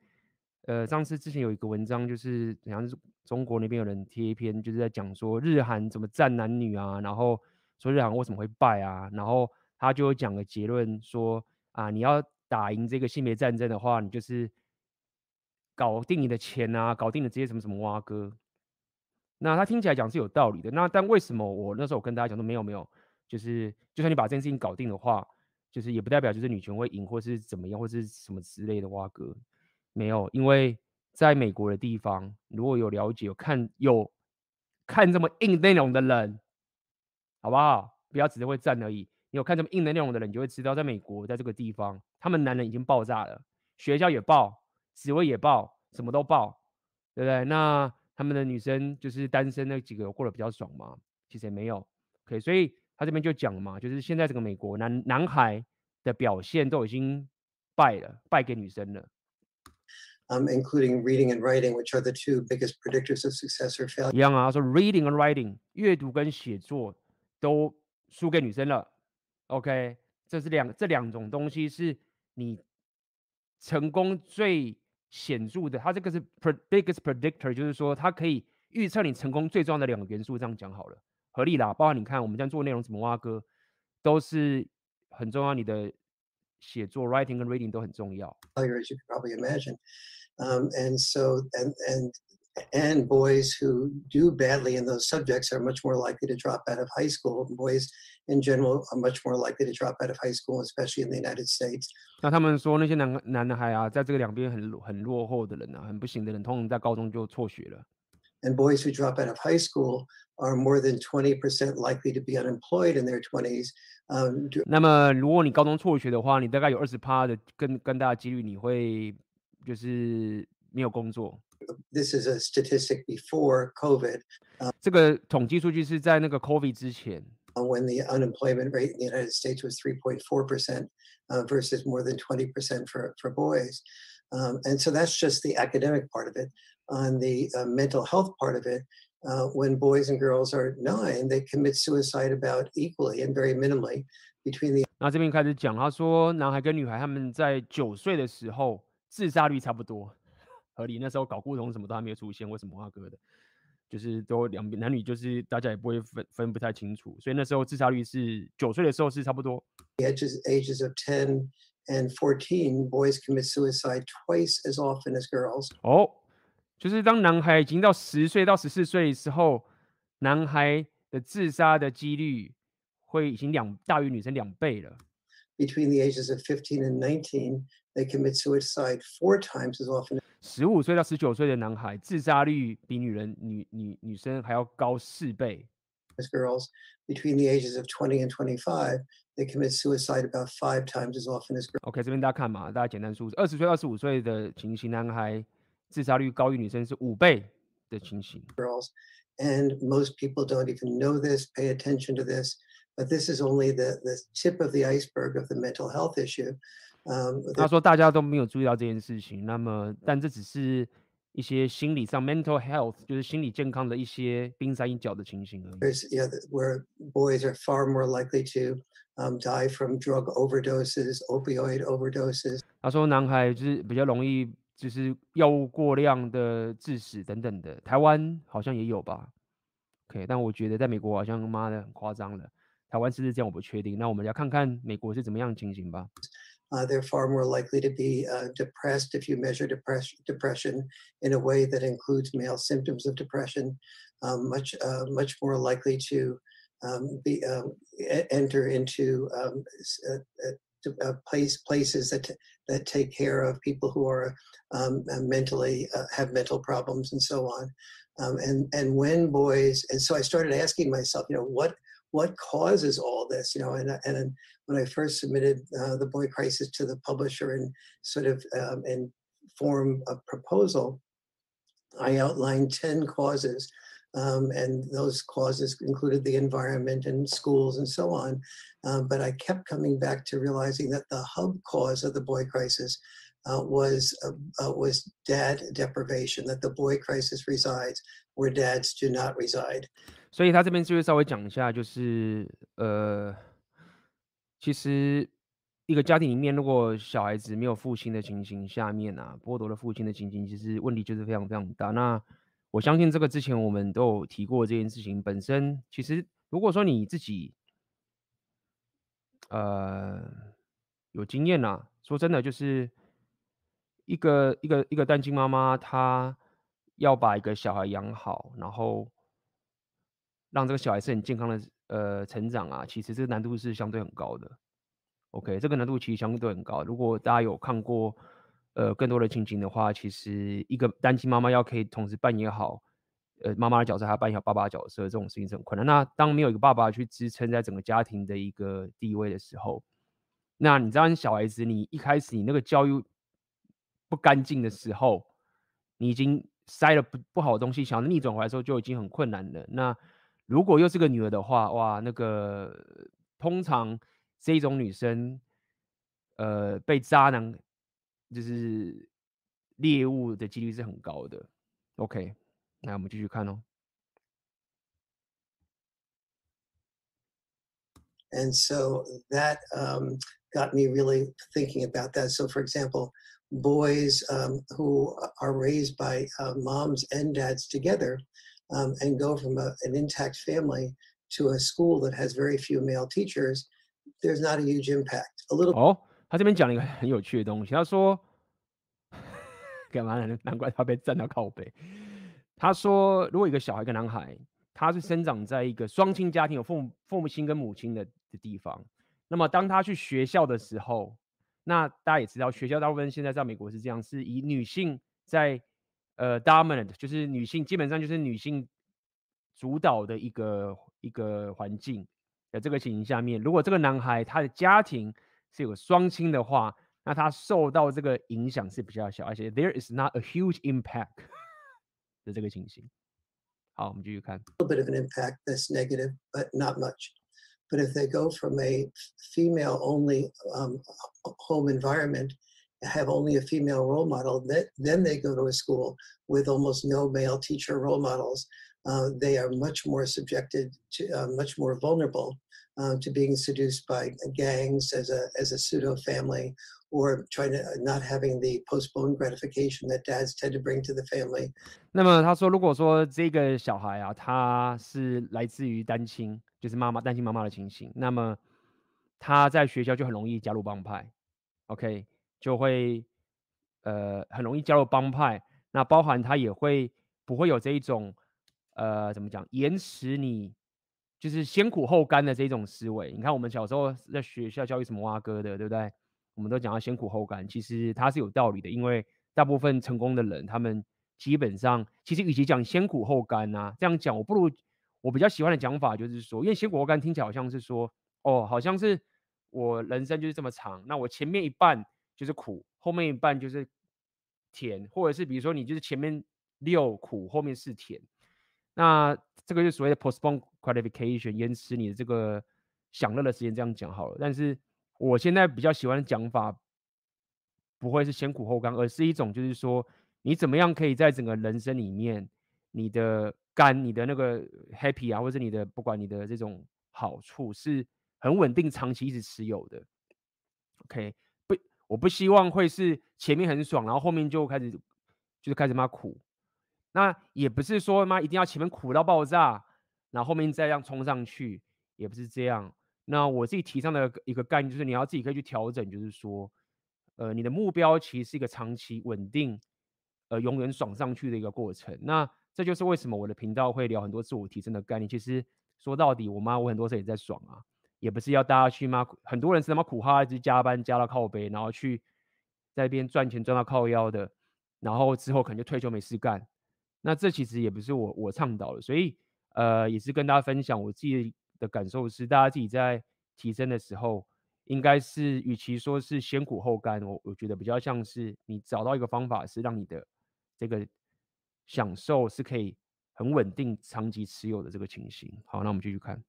[0.66, 7.40] 呃，上次之前有一个文章，就是好像是中国那边有人贴一篇，就是在讲说日韩怎么战男女啊，然后
[7.78, 12.22] 说日韩为什么会败啊，然后他就讲个结论说啊，你要。
[12.52, 14.50] 打赢这个性别战争的话，你就是
[15.74, 18.30] 搞定你的钱啊，搞定了这些什么什么挖哥。
[19.38, 20.70] 那他听起来讲是有道理的。
[20.72, 22.86] 那但为什么我那时候我跟大家讲说没有没有，
[23.26, 25.26] 就是就算你把这件事情搞定的话，
[25.70, 29.34] 就是也不代表就是女权会赢或是怎么样或是什么之类的挖哥。
[29.94, 30.78] 没有，因为
[31.14, 34.12] 在美国的地方，如果有了解有看有
[34.86, 36.38] 看这么硬内容的人，
[37.40, 37.98] 好不好？
[38.10, 39.08] 不要只是会战而已。
[39.32, 43.42] 你有看这么硬的内容的人，你就会知道，在美国，在这个地方，他们男人已经爆炸了，
[43.78, 44.62] 学校也爆，
[44.94, 46.60] 职位也爆，什么都爆，
[47.14, 47.42] 对不对？
[47.46, 50.98] 那他们的女生就是单身那几个过得比较爽吗？
[51.30, 51.76] 其实也没有。
[52.26, 55.64] OK，所以他这边就讲嘛，就是现在这个美国男男孩
[56.04, 57.26] 的表现都已经
[57.74, 59.08] 败了，败给女生了。
[60.28, 64.14] Um, including reading and writing, which are the two biggest predictors of success or failure.
[64.14, 66.94] 一样啊，说 reading and writing，阅读跟写作
[67.40, 67.74] 都
[68.10, 68.91] 输给女生了。
[69.52, 71.94] OK，这是两这两种东西是
[72.34, 72.58] 你
[73.60, 74.74] 成功最
[75.10, 76.18] 显著的，它这个是
[76.70, 80.38] biggest predictor，就是说它可以预测你成功最重要的两个元素。
[80.38, 80.98] 这样讲好了，
[81.32, 81.74] 合理啦。
[81.74, 83.44] 包括你看我们这样做内容，怎么挖哥
[84.02, 84.66] 都是
[85.10, 85.92] 很重要，你的
[86.58, 88.34] 写作 writing 跟 reading 都很重要。
[88.54, 89.76] As you can probably imagine,
[90.38, 92.12] um, and so and and.
[92.73, 96.79] And boys who do badly in those subjects are much more likely to drop out
[96.79, 97.45] of high school.
[97.55, 97.87] Boys
[98.27, 101.17] in general are much more likely to drop out of high school, especially in the
[101.17, 101.87] United States.
[102.23, 107.83] 那他们说那些男男孩啊，在这个两边很很落后的人啊，很不行的人，通常在高中就辍学了。
[108.41, 112.97] And boys who drop out of high school are more than 20% likely to be unemployed
[112.97, 113.69] in their 20s.
[114.07, 119.15] Um, 那么如果你高中辍学的话，你大概有二十趴的更更大的几率你会
[119.63, 121.39] 就是没有工作。
[121.91, 124.21] This is a statistic before COVID.
[124.81, 127.23] 这个统计数据是在那个 COVID 之前。
[127.55, 130.87] When the unemployment rate in the United States was 3.4%
[131.29, 133.81] uh, versus more than 20% for, for boys.
[134.31, 136.51] Um, and so that's just the academic part of it.
[136.89, 138.83] On the uh, mental health part of it,
[139.27, 144.05] uh, when boys and girls are nine, they commit suicide about equally and very minimally
[144.45, 144.85] between the.
[144.99, 150.15] 那这边开始讲，他说男孩跟女孩他们在九岁的时候自杀率差不多。
[150.74, 153.18] 合理，那时候睾固酮什么都还没有出现，为什么阿哥的？
[153.88, 159.62] 就是都两边男女就是大家也不会分分不太清楚，所以那时候自杀率是九岁的时候是差不多。
[159.98, 161.50] Ages ages of ten
[161.88, 165.68] and fourteen, boys commit suicide twice as often as girls.
[165.82, 166.10] 哦，
[166.78, 169.62] 就是当男孩已经到十岁到十四岁的时候，
[170.20, 172.54] 男孩的自杀的几率
[173.04, 174.96] 会已经两大于女生两倍了。
[175.58, 180.19] Between the ages of fifteen and nineteen, they commit suicide four times as often.
[180.41, 185.67] 十五岁到十九岁的男孩自杀率比女人女女女生还要高四倍。
[186.17, 186.67] As girls
[187.07, 189.03] between the ages of twenty and twenty-five,
[189.35, 191.79] they commit suicide about five times as often as girls.
[191.81, 195.43] OK，这边大家看嘛，大家简单数字，二十岁到二十五岁的情形，男孩
[195.89, 197.43] 自杀率高于女生是五倍
[197.89, 198.43] 的情形。
[198.55, 198.87] Girls,
[199.37, 202.57] and most people don't even know this, pay attention to this,
[202.95, 206.55] but this is only the the tip of the iceberg of the mental health issue.
[207.04, 210.88] 嗯，他说大家都没有注意到这件事情，那么但这只是
[211.32, 215.80] 一些心理上 mental health 就是心理健康的一些冰山一角的情形而已。
[215.80, 218.80] There's yeah, where boys are far more likely to
[219.16, 222.60] um, die from drug overdoses, opioid overdoses.
[222.80, 229.28] 他说男孩就是比较容易就是药物过量的致死等等的，台湾好像也有吧
[230.08, 232.48] ？OK，但我觉得在美国好像妈的很夸张了，
[232.88, 233.98] 台湾是不是这样我不确定。
[233.98, 236.06] 那我们要看看美国是怎么样情形吧。
[236.72, 240.88] Uh, they're far more likely to be uh, depressed if you measure depress depression
[241.20, 243.78] in a way that includes male symptoms of depression,
[244.22, 246.38] um, much, uh, much more likely to
[246.82, 247.74] um, be, um,
[248.30, 249.64] enter into um,
[251.28, 252.30] place, places that,
[252.68, 254.34] that take care of people who are
[254.72, 257.70] um, mentally, uh, have mental problems and so on.
[258.18, 261.74] Um, and, and when boys, and so I started asking myself, you know, what,
[262.12, 264.32] what causes all this, you know, and, and
[264.66, 267.72] when I first submitted uh, the boy crisis to the publisher and
[268.02, 269.10] sort of um, and
[269.58, 271.00] form a proposal,
[272.00, 273.70] I outlined 10 causes.
[274.14, 278.40] Um, and those causes included the environment and schools and so on.
[278.84, 282.44] Um, but I kept coming back to realizing that the hub cause of the boy
[282.44, 282.98] crisis
[283.46, 286.44] uh, was uh, uh, was dad deprivation.
[286.46, 288.00] That the boy crisis resides
[288.34, 289.88] where dads do not reside.
[290.32, 293.32] 所以他这边就会稍微讲一下，就是呃。
[294.64, 295.28] 其实，
[295.86, 301.90] 一个家庭里面，如果小孩子没有父亲的情形下面啊，剥夺了父亲的情形，其实问题就是非常非常大。
[301.90, 302.22] 那
[302.70, 305.20] 我相信这个之前我们都有提过这件事情。
[305.20, 307.52] 本身其实，如果说你自己，
[309.48, 310.30] 呃，
[311.10, 312.88] 有经验啊，说真的，就是
[314.04, 316.36] 一个一个一个单亲妈妈，她
[316.94, 319.08] 要把一个小孩养好，然后
[320.52, 321.60] 让这个小孩是很健康的。
[321.88, 324.50] 呃，成长啊，其实这个难度是相对很高的。
[325.32, 326.82] OK，这个难度其实相对很高。
[326.84, 328.16] 如果大家有看过
[328.72, 332.82] 呃更多的情景的话，其实一个单亲妈妈要可以同时扮演好
[333.44, 335.84] 呃妈妈的角色，还要扮演好爸爸的角色，这种事情是很困难。
[335.84, 339.84] 那当没有一个爸爸去支撑在整个家庭的一个地位的时候，
[340.56, 343.04] 那你知道，小孩子你一开始你那个教育
[344.08, 345.26] 不干净的时候，
[345.98, 349.62] 你已经塞了不不好的东西，想要逆转回来的时候就已经很困难了。
[349.68, 349.94] 那
[350.51, 352.73] 如果又是个女儿的话，哇，那个
[353.37, 353.99] 通常
[354.39, 355.39] 这种女生，
[356.35, 357.57] 呃，被渣男
[358.33, 359.09] 就是
[359.77, 361.45] 猎物的几率是很高的。
[361.97, 362.35] OK，
[362.81, 363.61] 那我们继续看哦。
[368.31, 370.19] And so that um,
[370.53, 372.29] got me really thinking about that.
[372.29, 373.13] So, for example,
[373.51, 378.19] boys um, who are raised by uh, moms and dads together.
[378.72, 380.94] um, and go from a, an intact family
[381.36, 383.68] to a school that has very few male teachers,
[384.20, 385.44] there's not a huge impact.
[385.50, 385.72] A little.
[385.74, 387.74] 哦，他这边讲了一个很有趣的东西。
[387.74, 388.18] 他说，
[389.90, 390.38] 干嘛呢？
[390.42, 391.72] 难怪他被站到靠北。
[392.56, 394.36] 他说，如果一个小孩，一个男孩，
[394.74, 398.84] 他是生长在一个双亲家庭，有父母父母亲跟母亲的的地方，
[399.28, 401.16] 那么当他去学校的时候，
[401.64, 405.62] 那大家也知道，学校大部分现在在美国是这样，是以女性在。
[406.16, 408.68] 呃，dominant 就是女性，基本上就是女性
[409.56, 412.06] 主导的一个一个环境
[412.50, 415.12] 的这个情形下面，如果这个男孩他的家庭
[415.50, 421.16] 是有双亲的话，那他受到这个影响是比较小，而且 there is not a huge impact
[422.24, 422.88] 的这个情形。
[423.74, 424.36] 好，我们继续看。
[424.58, 427.12] A little bit of an impact that's negative, but not much.
[427.70, 428.92] But if they go from a
[429.34, 430.82] female-only um,
[431.38, 432.32] home environment
[432.83, 435.95] have only a female role model, that, then they go to a school
[436.27, 438.45] with almost no male teacher role models.
[438.85, 442.37] Uh, they are much more subjected to, uh, much more vulnerable
[442.77, 446.55] um, to being seduced by gangs as a as a pseudo family,
[446.91, 451.03] or trying to not having the postponed gratification that dads tend to bring to the
[451.11, 451.51] family.
[451.91, 458.37] 那么他说，如果说这个小孩啊，他是来自于单亲，就是妈妈单亲妈妈的情形，那么
[459.19, 461.05] 他在学校就很容易加入帮派，
[461.65, 462.05] OK，
[462.42, 463.02] 就会
[463.84, 465.42] 呃很容易加入帮派。
[465.70, 466.92] 那包含他也会
[467.24, 468.14] 不会有这一种
[468.74, 470.52] 呃怎么讲，延迟你
[471.18, 473.12] 就是先苦后甘的这一种思维。
[473.12, 475.90] 你看我们小时候在学校教育什么蛙哥的，对不对？
[476.34, 480.84] 我们都讲到先苦后甘，其实它是有道理的，因为大部分成功的人，他们
[481.16, 484.50] 基本上其实与其讲先苦后甘啊，这样讲我不如
[485.00, 489.00] 我比较喜欢的讲法就是说，因为先苦后甘听起来好像是说哦，好像是
[489.50, 491.84] 我人生就是这么长，那我前面一半
[492.22, 493.66] 就是苦，后面一半就是。
[494.54, 496.22] 甜，或者是比如说你就是前面
[496.58, 497.98] 六苦，后面是甜，
[498.74, 502.44] 那这个就所谓的 postpone gratification，延迟你的这个
[502.90, 504.18] 享乐的时间，这样讲好了。
[504.20, 504.54] 但是
[504.98, 506.54] 我现在比较喜欢的讲法，
[507.78, 509.88] 不会是先苦后甘，而是一种就是说
[510.20, 512.28] 你怎么样可以在整个人生里面，
[512.72, 517.86] 你的甘，你的那个 happy 啊，或者你的不管你的这种好处是
[518.18, 519.82] 很稳定、长期一直持有的。
[520.84, 521.14] OK。
[521.92, 526.18] 我不希望会是前面很爽，然后后面就开始就是开始妈苦。
[526.92, 529.62] 那也不是说妈一定要前面苦到爆炸，
[530.10, 531.60] 然后后面再这样冲上去，
[531.96, 532.72] 也不是这样。
[533.04, 536.50] 那我自己提倡的一个概念就是你要自己可以去调整，就是说，
[537.16, 539.60] 呃，你的目标其实是一个长期稳定，
[540.28, 541.98] 呃，永远爽上去的一个过程。
[542.00, 545.06] 那这就是为什么我的频道会聊很多自我提升的概念。
[545.06, 545.44] 其实
[545.78, 547.60] 说到底，我妈我很多时候也在爽啊。
[548.02, 549.06] 也不是要大家去吗？
[549.22, 552.02] 很多人是他妈苦哈，一直加班加到靠背，然后去
[552.74, 554.28] 在那边赚钱赚到靠腰的，
[554.80, 556.44] 然后之后可能就退休没事干。
[557.00, 559.16] 那这其实也不是我我倡导的，所以
[559.54, 563.00] 呃也是跟大家分享我自己的感受是，大家自己在
[563.36, 564.26] 提升的时候，
[564.64, 570.04] 应该是与其说是先苦后甘，我我觉得比较像是你找到一个方法，是让你的
[570.58, 570.84] 这个
[571.68, 572.76] 享受是可以
[573.12, 575.32] 很稳定、长期持有的这个情形。
[575.44, 576.20] 好，那我们继续看。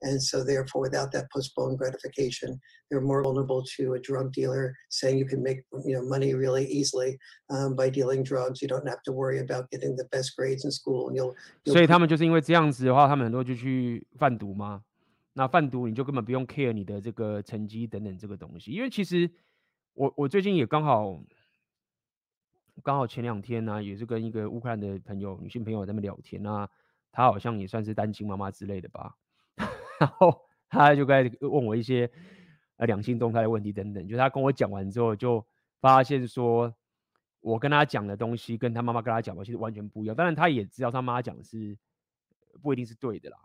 [0.00, 5.18] And so therefore, without that postponed gratification, they're more vulnerable to a drug dealer saying
[5.18, 7.18] you can make you know money really easily
[7.50, 8.62] um, by dealing drugs.
[8.62, 11.08] You don't have to worry about getting the best grades in school.
[11.08, 14.84] And you'll, you'll 所以他们就是因为这样子的话，他们很多就去贩毒吗？
[15.32, 19.28] 那贩毒你就根本不用 care 你的这个成绩等等这个东西，因为其实
[19.94, 21.20] 我我最近也刚好
[22.84, 26.68] 刚好前两天呢、啊，也是跟一个乌克兰的朋友女性朋友在那边聊天啊，
[27.10, 29.16] 她好像也算是单亲妈妈之类的吧。
[29.99, 32.09] 然后他就开始问我一些
[32.77, 35.45] 呃两性动态的问题等等，就他跟我讲完之后，就
[35.79, 36.73] 发现说，
[37.41, 40.15] 我跟他讲的东西跟他妈妈跟他讲的其实完全不一样。
[40.15, 41.77] 当然他也知道他妈讲的是
[42.61, 43.37] 不一定是对的啦。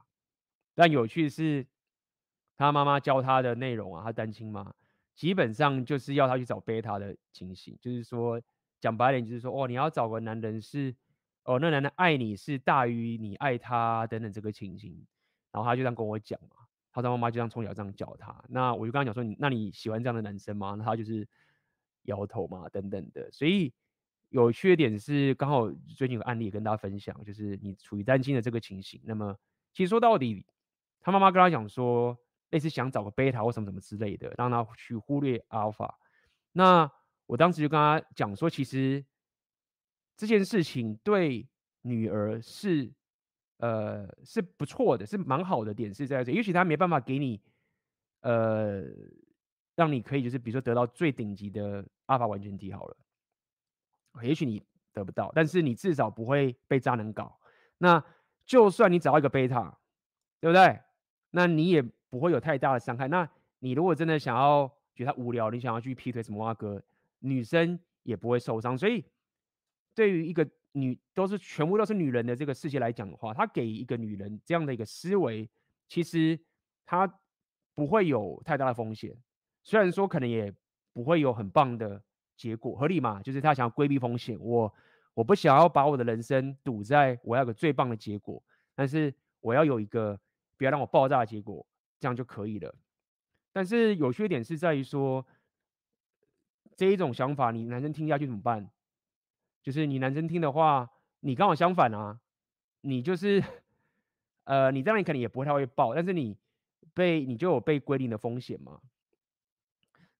[0.74, 1.66] 但有趣的是，
[2.56, 4.74] 他妈妈教他的内容啊，他单亲嘛，
[5.14, 8.40] 基本上就是要他去找贝塔的情形，就是说
[8.80, 10.94] 讲白点就是说，哦，你要找个男人是，
[11.44, 15.04] 哦，那男人爱你是大于你爱他等等这个情形。
[15.50, 16.56] 然后他就这样跟我讲嘛，
[16.92, 18.44] 他的妈妈就这样从小这样教他。
[18.48, 20.74] 那我就跟他讲说，你那你喜欢这样的男生吗？
[20.76, 21.26] 那他就是
[22.02, 23.30] 摇头嘛，等等的。
[23.32, 23.72] 所以
[24.28, 29.00] 有缺点是，刚好最近有案例跟大家分享，就是你处于担心的这个情形。
[29.04, 29.34] 那么
[29.72, 30.44] 其实说到底，
[31.00, 32.18] 他妈妈跟他讲说，
[32.50, 35.98] 类似想找个贝塔或什么什么之类的，让他去忽略阿尔法。
[36.52, 36.90] 那
[37.26, 39.04] 我当时就跟他讲说，其实
[40.16, 41.48] 这件事情对
[41.82, 42.92] 女儿是。
[43.58, 47.40] 呃，是不错的，是蛮好的点是在这，也许他没办法给你，
[48.20, 48.84] 呃，
[49.74, 52.96] 让你可以就是比如说得到最顶级的阿法完全体好了，
[54.22, 57.36] 也许你得不到，但是你至少不会被渣男搞。
[57.78, 58.00] 那
[58.46, 59.76] 就算你找到一个贝塔，
[60.40, 60.80] 对不对？
[61.30, 63.08] 那你也不会有太大的伤害。
[63.08, 66.80] 那你如果真的想要觉得他无聊，你想要去劈腿什么哇哥，
[67.18, 68.78] 女生也不会受伤。
[68.78, 69.04] 所以
[69.96, 70.48] 对于一个。
[70.72, 75.48] 女都是全部都是女人的这个世界来讲的话，他给一个女人这样的一个思维，
[75.88, 76.38] 其实
[76.84, 77.20] 他
[77.74, 79.16] 不会有太大的风险。
[79.62, 80.52] 虽然说可能也
[80.92, 82.02] 不会有很棒的
[82.36, 83.22] 结果，合理嘛？
[83.22, 84.38] 就是他想要规避风险。
[84.40, 84.72] 我
[85.14, 88.42] 我不想要把我的人生赌在我要有个最棒的结果，
[88.74, 90.18] 但是我要有一个
[90.56, 91.66] 不要让我爆炸的结果，
[91.98, 92.74] 这样就可以了。
[93.52, 95.26] 但是有缺点是在于说，
[96.76, 98.70] 这一种想法，你男生听下去怎么办？
[99.68, 100.88] 就是你男生听的话，
[101.20, 102.18] 你刚好相反啊，
[102.80, 103.44] 你就是，
[104.44, 106.34] 呃，你这样你可能也不会太会爆，但是你
[106.94, 108.80] 被你就有被归零的风险嘛。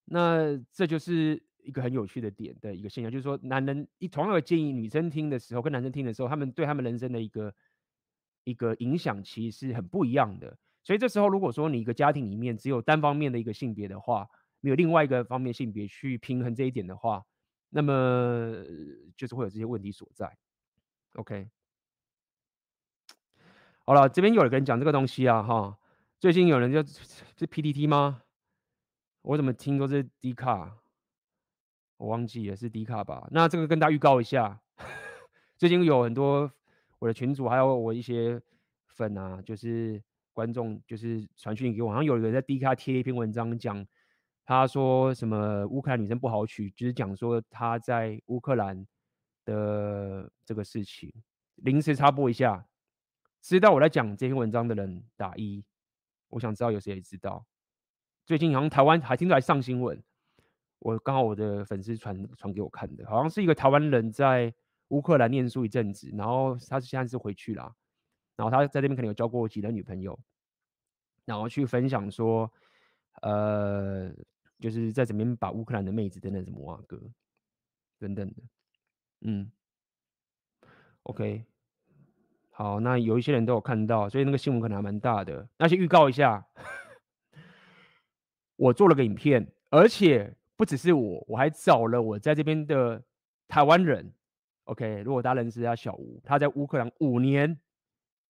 [0.05, 7.55] 那这就是一个很有趣的点的一个现象，就是说男人一同样的建议女生听的时候，跟男生听的时候，他们对他们人生的一个
[8.45, 10.59] 一个影响其实是很不一样的。
[10.85, 14.29] 所以这时候，如果说你一个家庭里面只有单方面的一个性别的话，
[14.61, 17.25] 没有另外一个方面性别去平衡这一点的话，
[17.71, 18.65] 那么
[19.17, 20.37] 就是会有这些问题所在。
[21.15, 21.49] OK，
[23.85, 25.79] 好了，这边有人讲这个东西啊，哈，
[26.19, 28.23] 最近有人就 是 PTT 吗？
[29.23, 30.79] 我怎么听说是 D 卡？
[31.97, 33.27] 我忘记了是 D 卡吧？
[33.31, 34.61] 那这个跟大家预告一下，
[35.57, 36.53] 最近有很多
[36.99, 38.41] 我的群主还有我一些
[38.87, 40.03] 粉啊，就是。
[40.39, 43.85] 观众就是传讯给我，好像有人在 D 卡贴一篇文章，讲
[44.49, 48.87] 他说什么乌克兰女生不好娶，就是讲说他在乌克兰
[49.45, 51.13] 的这个事情。
[51.57, 52.67] 临时插播一下，
[53.43, 55.63] 知道我在讲这篇文章的人打一，
[56.31, 57.45] 我想知道有谁知道。
[58.25, 60.03] 最近好像台湾还听说还上新闻，
[60.79, 64.55] 我刚好我的粉丝传传给我看的，好像是一个台湾人在
[64.89, 67.71] 乌克兰念书一阵子，然后他是现在是回去了。
[68.35, 70.19] 然后他在那边可能有交过几任女朋友，
[71.27, 72.51] 然后去分享说，
[73.21, 74.11] 呃，
[74.59, 77.01] 就是在这边把乌克兰的妹子等等什么啊哥，
[77.99, 78.43] 等等的，
[79.21, 79.51] 嗯
[81.05, 81.45] ，OK，
[82.51, 85.49] 好，那有一些人都有看到，所以那个新闻可能还蛮大的。
[85.59, 86.47] 那先预告一下，
[88.57, 93.03] 我做了个影片，而且不只是我，我还找了我在这边的
[93.47, 94.13] 台湾人
[94.65, 97.59] ，OK，如果大家认识他小吴，他在乌克兰五年。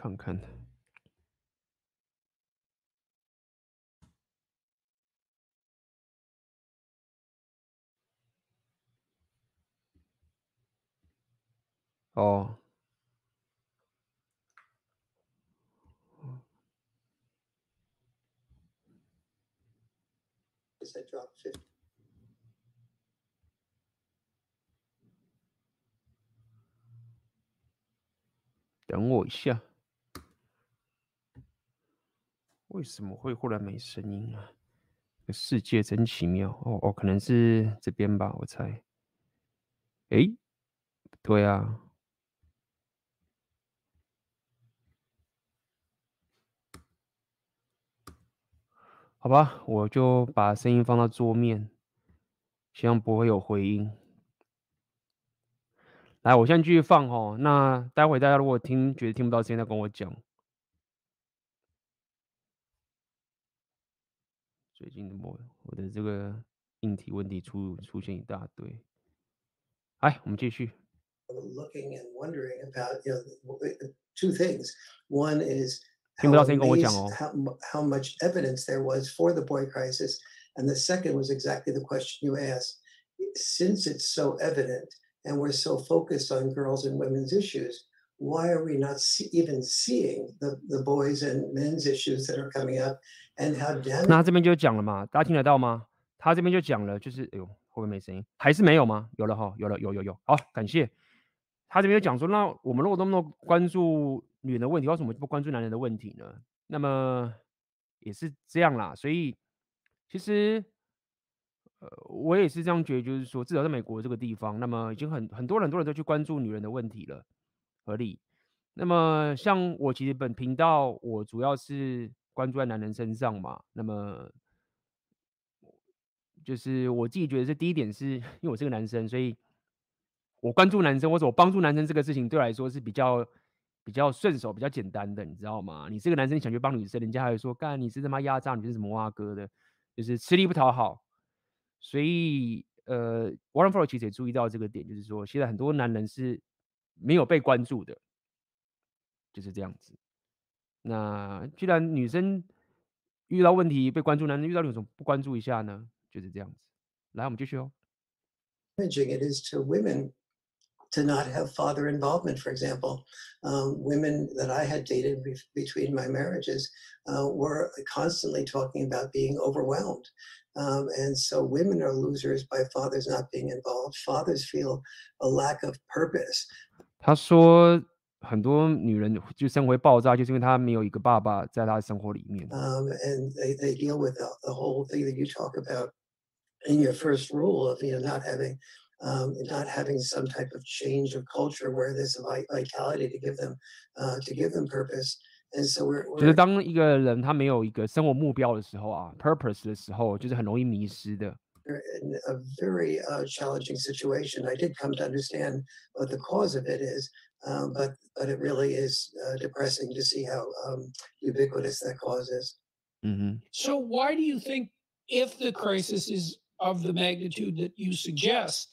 [0.00, 0.40] 看看。
[12.14, 12.56] 哦，
[28.86, 29.60] 等我一下，
[32.70, 34.52] 为什么会忽然没声音啊？
[35.28, 36.50] 世界真奇妙。
[36.64, 38.82] 哦哦，可能是这边吧，我猜。
[40.10, 40.36] 诶，
[41.22, 41.80] 对啊。
[49.18, 51.68] 好吧，我就把声音放到桌面，
[52.72, 53.90] 希望不会有回音。
[56.22, 57.36] 来，我现在继续放哦。
[57.40, 60.16] 那待会大家如果听觉得听不到声音，再跟我讲。
[64.79, 66.43] 最近我我的这个
[66.81, 68.83] 硬体问题出出现一大堆。
[70.01, 70.71] 来，我们继续。
[71.27, 74.71] Looking and wondering about, you know, two things.
[75.09, 75.81] One is
[76.17, 77.09] 听不到声音跟我讲哦。
[77.11, 80.19] How, how much evidence there was for the boy crisis,
[80.55, 82.79] and the second was exactly the question you asked.
[83.35, 88.63] Since it's so evident, and we're so focused on girls and women's issues, why are
[88.63, 92.99] we not see, even seeing the the boys and men's issues that are coming up,
[93.28, 93.28] and how damn?
[94.08, 95.86] 那他这边就讲了嘛，大家听得到吗？
[96.18, 98.24] 他这边就讲了，就是哎呦，会不会没声音？
[98.36, 99.08] 还是没有吗？
[99.16, 100.18] 有了哈，有了，有有有。
[100.24, 100.90] 好，感谢。
[101.68, 104.24] 他这边就讲说，那我们如果那么关注。
[104.42, 106.24] 女人的问题，为什么不关注男人的问题呢？
[106.68, 107.30] 那么
[107.98, 109.36] 也是这样啦，所以
[110.08, 110.64] 其实，
[111.80, 117.22] 呃，我也是这样觉得，就是说，至少在美国这个地方，那么已经很很多很多人都去关注女人的问题了，
[117.84, 118.18] 合理。
[118.72, 123.62] 那么像我其实本频道，我主要是关注在男人身上嘛。
[123.72, 124.30] 那么
[126.44, 129.36] 就是我自己觉得，这第一点是因为我是个男生，所以
[130.40, 133.26] 我关注男生或者我帮助男生这个事情，对我来说是比较。
[133.82, 135.88] 比较顺手、比较简单的，你知道吗？
[135.90, 139.48] 你是个男生，你想去帮女生，人家还会说：“干，你是他妈压榨，你是什么挖哥的？”
[139.96, 141.02] 就是吃力不讨好。
[141.80, 146.40] 所以，呃，Warren Farrell 其实也注意到这个点，就是说，现在很多男人是
[146.94, 147.98] 没有被关注的，
[149.32, 149.98] 就是这样子。
[150.81, 152.43] 那既然女生
[153.27, 155.87] 遇到问题被关注，男人遇到问题怎么不关注一下呢？
[156.11, 156.57] 就是这样子。
[157.13, 157.71] 来，我们继续哦。
[158.77, 160.11] It is to women.
[160.95, 162.39] to not have father involvement.
[162.39, 163.03] For example,
[163.43, 166.69] um, women that I had dated be between my marriages
[167.07, 170.05] uh, were constantly talking about being overwhelmed.
[170.55, 173.97] Um, and so women are losers by fathers not being involved.
[174.05, 174.81] Fathers feel
[175.21, 176.47] a lack of purpose.
[176.99, 177.81] 他说，
[178.21, 182.47] 很多女人就生活爆炸，就是因为她没有一个爸爸在她的生活里面。
[182.49, 185.91] Um, and they, they deal with the, the whole thing that you talk about
[186.67, 188.57] in your first rule of you know not having
[189.01, 193.37] um, not having some type of change of culture where there's a vitality to give
[193.37, 193.55] them
[193.97, 195.17] uh, to give them purpose.
[195.53, 201.37] And so we're, we're 就是当一个人他没有一个生活目标的时候啊，purpose 的时候，就是很容易迷失的。
[201.67, 204.45] In a very uh, challenging situation.
[204.45, 205.63] I did come to understand
[205.93, 207.09] what the cause of it is,
[207.45, 212.29] um, but but it really is uh, depressing to see how um, ubiquitous that cause
[212.29, 212.57] is.
[213.05, 213.37] Mm-hmm.
[213.51, 214.69] So why do you think,
[215.07, 218.69] if the crisis is of the magnitude that you suggest,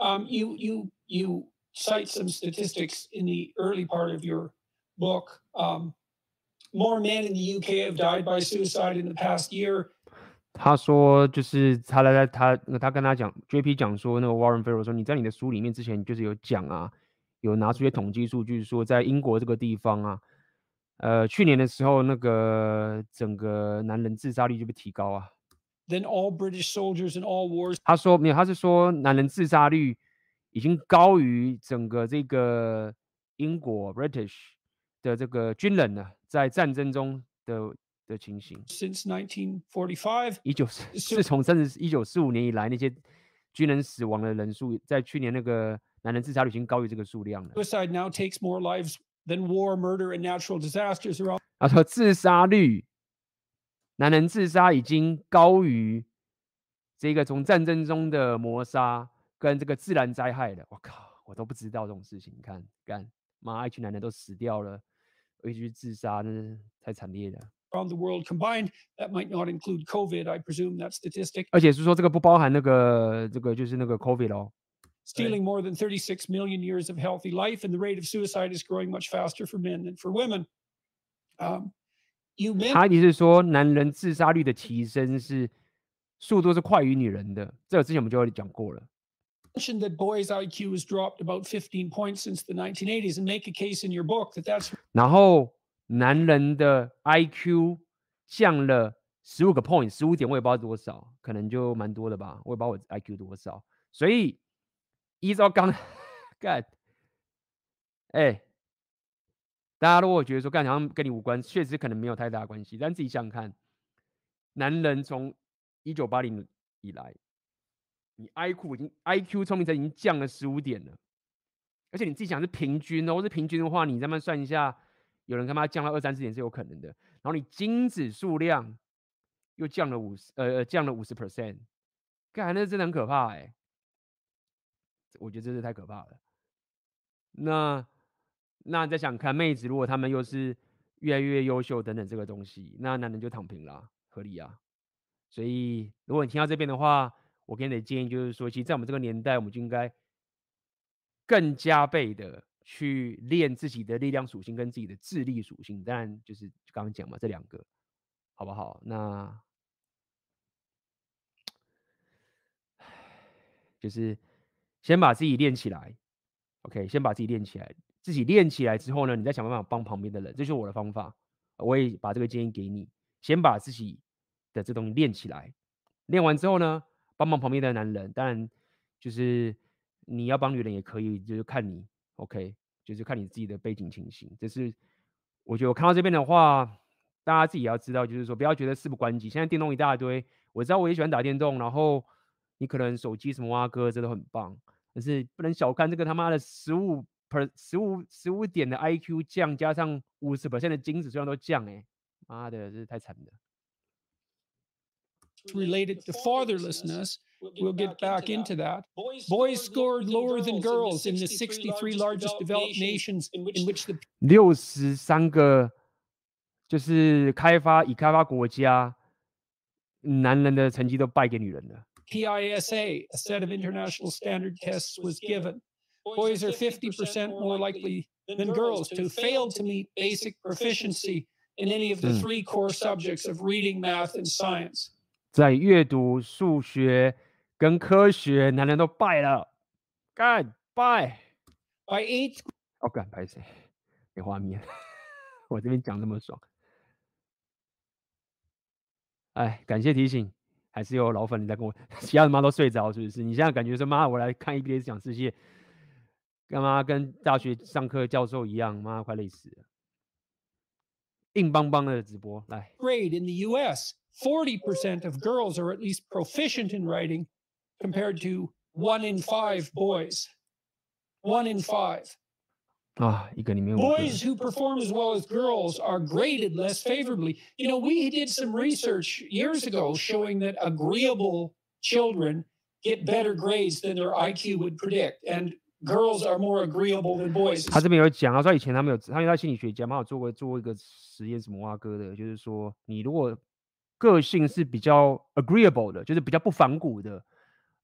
[0.00, 4.52] um, you you you cite some statistics in the early part of your
[4.98, 5.40] book.
[5.54, 5.94] Um,
[6.74, 9.90] more men in the UK have died by suicide in the past year.
[10.52, 16.92] 他说，就是他来来他他跟他讲，JP 讲说，那个 Warren Farrell 说，你在你的书里面之前就是有讲啊，
[17.43, 20.19] 有拿出一些统计数据，说在英国这个地方啊，
[20.97, 25.27] 呃，去年的时候，那个整个男人自杀率就被提高啊。
[25.89, 27.77] Then all British soldiers in all wars。
[27.83, 29.97] 他说没有，他是说男人自杀率
[30.51, 32.93] 已经高于整个这个
[33.35, 34.33] 英国 British
[35.01, 37.75] 的这个军人呢，在战争中的
[38.07, 38.63] 的情形。
[38.67, 42.89] Since 1945，一九自从甚至一九四五年以来，那些
[43.51, 47.53] 军人死亡的人数，在去年那个男人自杀率已经高于这个数量了。
[47.55, 48.95] Suicide now takes more lives
[49.25, 51.39] than war, murder and natural disasters around。
[51.59, 52.85] 他说自杀率。
[53.97, 56.03] 男人自杀已经高于
[56.97, 60.65] 这个从战争中的谋杀跟这个自然灾害了。
[60.67, 62.33] 我靠，我都不知道这种事情。
[62.35, 63.07] 你看，干
[63.39, 64.81] 妈，一群男人都死掉了，
[65.43, 67.39] 一去自杀，那是太惨烈了。
[67.69, 71.45] Around the world combined, that might not include COVID, I presume that statistic.
[71.51, 74.51] 而且是说这个不包含那个这个就是那个 COVID 哦。
[75.04, 78.90] Stealing more than 36 million years of healthy life, and the rate of suicide is growing
[78.90, 80.46] much faster for men than for women.
[81.38, 81.72] Um,
[82.72, 85.50] 他意思是说，男人自杀率的提升是
[86.18, 87.54] 速度是快于女人的。
[87.68, 88.82] 这个之前我们就有讲过了。
[94.92, 95.54] 然后
[95.86, 97.78] 男人的 IQ
[98.26, 98.94] 降了
[99.24, 102.40] 十五个 point，十五点我也不知道多少，可能就蛮多的吧。
[102.44, 103.64] 我也不知道我 IQ 多少。
[103.90, 104.38] 所以
[105.23, 105.73] 依照刚
[106.37, 106.61] 干，
[108.09, 108.41] 哎。
[109.77, 112.77] 大家如果觉得说，干好像跟你无关，确实可能没有太大关系。
[112.77, 113.53] 但自己想想看，
[114.53, 115.33] 男人从
[115.83, 116.45] 一九八零
[116.81, 117.13] 以来，
[118.15, 120.93] 你 IQ 已经 IQ 聪明才已经降了十五点了，
[121.91, 124.77] 而且你自己想是平均哦，是平均的话，你再慢算一下，
[125.25, 126.87] 有人他妈降到二三十点是有可能的。
[127.21, 128.77] 然后你精子数量
[129.55, 131.57] 又降了五十，呃，降了五十 percent，
[132.31, 133.53] 干，那真的很可怕哎、
[135.19, 136.19] 我觉得这是太可怕了。
[137.31, 137.85] 那
[138.59, 140.55] 那再想看妹子，如果他们又是
[140.99, 144.59] 越来越优秀等等这个东西，那男人就躺平了，合理啊。
[145.29, 147.11] 所以如果你听到这边的话，
[147.45, 149.91] 我给你的建议就是说，其实，在我们这个年代，我们就应该
[151.25, 155.83] 更加倍的去练自己的力量属性跟自己的智力属性。
[155.83, 157.65] 当然，就是刚刚讲嘛，这两个，
[158.35, 158.79] 好不好？
[158.85, 159.41] 那，
[163.81, 164.17] 就是
[164.83, 165.95] 先把自己练起来
[166.61, 167.73] ，OK，先把自己练起来。
[168.01, 171.15] 自己练起来之后呢，你再想办法帮旁边的人，这就是我的方法。
[171.55, 172.89] 我也把这个建议给你，
[173.21, 173.97] 先把自己
[174.51, 175.53] 的这东西练起来。
[176.07, 176.83] 练完之后呢，
[177.15, 178.49] 帮忙旁边的男人，当然
[178.99, 179.55] 就是
[180.01, 182.53] 你要帮女人也可以，就是看你，OK，
[182.83, 184.29] 就是看你自己的背景情形。
[184.37, 184.73] 这是
[185.45, 186.69] 我觉得我看到这边的话，
[187.23, 189.29] 大家自己要知道，就是说不要觉得事不关己。
[189.29, 192.03] 现在电动一大堆，我知道我也喜欢打电动，然后
[192.57, 194.57] 你可能手机什么挖哥这都很棒，
[194.93, 201.85] 但是不能小看这个他妈的十五 per 十五十五点的 IQ 降，加上五十 percent 的精子数量都降，哎，
[202.27, 203.31] 妈的，这是太惨了。
[205.53, 207.17] related to fatherlessness.
[207.41, 208.85] We'll get back into that.
[208.95, 215.69] Boys scored lower than girls in the 63 largest developed nations in which the 六十三个
[216.69, 218.95] 就是开发已开发国家，
[219.99, 221.85] 男人的成绩都败给女人了。
[222.10, 225.60] PISA, a set of international standard tests, was given.
[226.04, 231.26] Boys are 50% more likely than girls to fail to meet basic proficiency
[231.58, 234.92] in any of the three core subjects of reading, math, and science.
[235.30, 237.14] 在阅读、数学
[237.58, 239.52] 跟科学，男人都败了，
[240.14, 241.20] 干败。
[241.86, 242.40] By eighth，
[242.78, 243.42] 哦干，拍谁？
[244.14, 244.60] 没画面。
[245.48, 246.40] 我这边讲那么爽。
[249.34, 250.32] 哎，感谢提醒，
[250.75, 253.21] 还是有老粉你在跟我，其他人妈都睡着是不是？
[253.21, 255.31] 你现在感觉说妈，我来看 EBS 讲世界，
[256.49, 258.75] 干嘛跟大学上课教授一样？
[258.81, 259.63] 妈，快累死了。
[261.33, 262.71] 硬邦邦的直播，来。
[262.79, 263.93] Grade in the U.S.
[264.15, 267.27] forty percent of girls are at least proficient in writing
[267.79, 270.27] compared to one in five boys.
[271.21, 272.05] One in five.
[272.99, 277.39] Ah, boys who perform as well as girls are graded less favorably.
[277.57, 282.45] You know, we did some research years ago showing that agreeable children
[282.83, 285.25] get better grades than their IQ would predict.
[285.27, 287.65] And girls are more agreeable than boys.
[287.67, 293.35] 他这边有讲他，说以前他们有，他因为他心理学家嘛，有做过做过一个实验，什么蛙哥的，就是说你如果
[293.97, 297.23] 个性是比较 agreeable 的，就是比较不反骨的，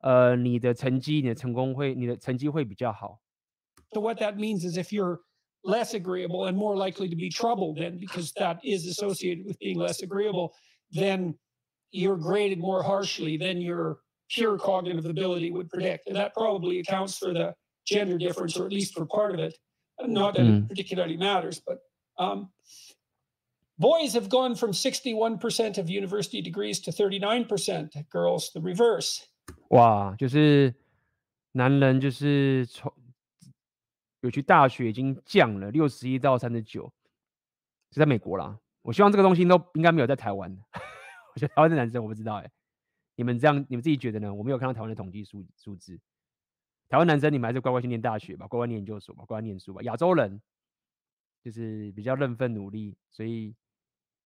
[0.01, 3.19] 呃，你的成绩、你的成功会、你的成绩会比较好。
[3.92, 5.20] So what that means is if you're
[5.64, 9.78] less agreeable and more likely to be troubled, then because that is associated with being
[9.78, 10.54] less agreeable,
[10.90, 11.38] then
[11.90, 16.08] you're graded more harshly than your pure cognitive ability would predict.
[16.08, 17.54] And that probably accounts for the
[17.86, 19.56] gender difference, or at least for part of it.
[20.00, 21.78] Not that it particularly matters, but
[22.18, 22.50] um,
[23.78, 28.08] Boys have gone from 61% of university degrees to 39%.
[28.08, 29.26] Girls, the reverse.
[29.70, 30.72] 哇，就是
[31.52, 32.92] 男人就是从
[34.21, 36.91] 有去大学已经降了六十一到三十九，
[37.91, 38.59] 是在美国啦。
[38.81, 40.51] 我希望这个东西都应该没有在台湾。
[41.33, 42.51] 我觉得台湾的男生我不知道哎、
[43.15, 44.33] 你们这样你们自己觉得呢？
[44.33, 45.99] 我没有看到台湾的统计数数字。
[46.87, 49.81] 台湾男生你们还是乖乖去念大学吧，乖乖念研究所吧，乖乖念书吧。
[49.83, 50.41] 亚洲人
[51.43, 53.55] 就是比较认份努力，所以。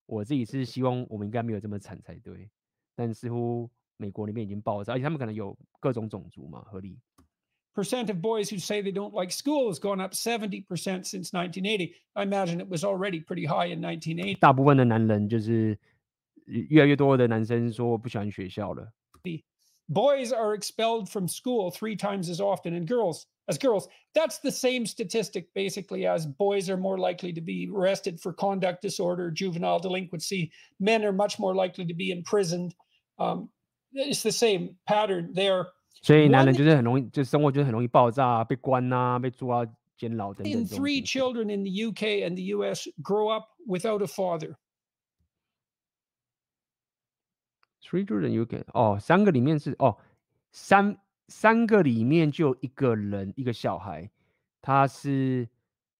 [0.06, 2.50] 我自己是希望我们应该没有这么惨才对，
[2.94, 7.00] 但似乎美国那边已经爆炸，而且他们可能有各种种族嘛，合理。
[7.75, 10.67] Percent of boys who say they don't like school has gone up 70%
[11.07, 11.95] since 1980.
[12.17, 14.35] I imagine it was already pretty high in 1980.
[14.41, 15.79] 大部分的男人就是
[16.47, 18.93] 越来越多的男生说不喜欢学校了。
[19.91, 23.89] Boys are expelled from school three times as often, and girls as girls.
[24.15, 28.83] That's the same statistic basically as boys are more likely to be arrested for conduct
[28.83, 30.53] disorder, juvenile delinquency.
[30.79, 32.75] Men are much more likely to be imprisoned.
[33.19, 33.49] Um,
[33.93, 35.69] it's the same pattern there.
[36.04, 39.66] 所以男人就是很容易，就生活就是很容易爆炸，被关啊，被抓
[39.98, 40.54] 监牢等等。
[40.54, 44.58] In three children in the UK and the US grow up without a father.
[47.82, 49.98] Three children UK 哦，三个里面是哦
[50.52, 51.00] 三。
[51.30, 54.12] 三个里面就有一个人，一个小孩，
[54.62, 55.48] 他是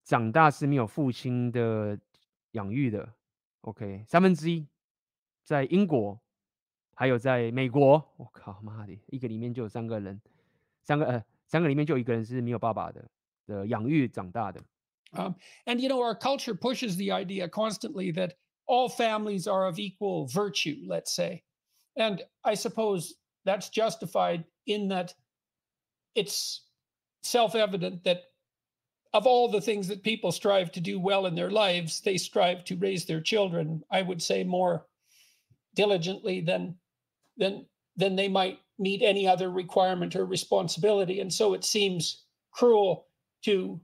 [0.04, 1.98] 长大是没有父亲的
[2.52, 3.14] 养育的。
[3.62, 4.68] OK，三分之一
[5.42, 6.22] 在英国，
[6.95, 10.21] 还有在美国，我靠妈的，一个里面就有三个人，
[10.83, 13.09] 三个呃，三个里面就有一个人是没有爸爸的
[13.47, 14.61] 的养育长大的。
[15.13, 15.35] Um,
[15.65, 18.35] and you know, our culture pushes the idea constantly that
[18.67, 21.43] all families are of equal virtue, let's say.
[21.97, 25.15] And I suppose that's justified in that
[26.15, 26.63] it's
[27.23, 28.25] self evident that
[29.15, 32.63] of all the things that people strive to do well in their lives, they strive
[32.65, 34.87] to raise their children, I would say, more
[35.75, 36.77] diligently than,
[37.38, 37.66] than,
[37.96, 41.20] than they might meet any other requirement or responsibility.
[41.20, 43.08] And so it seems cruel
[43.46, 43.80] to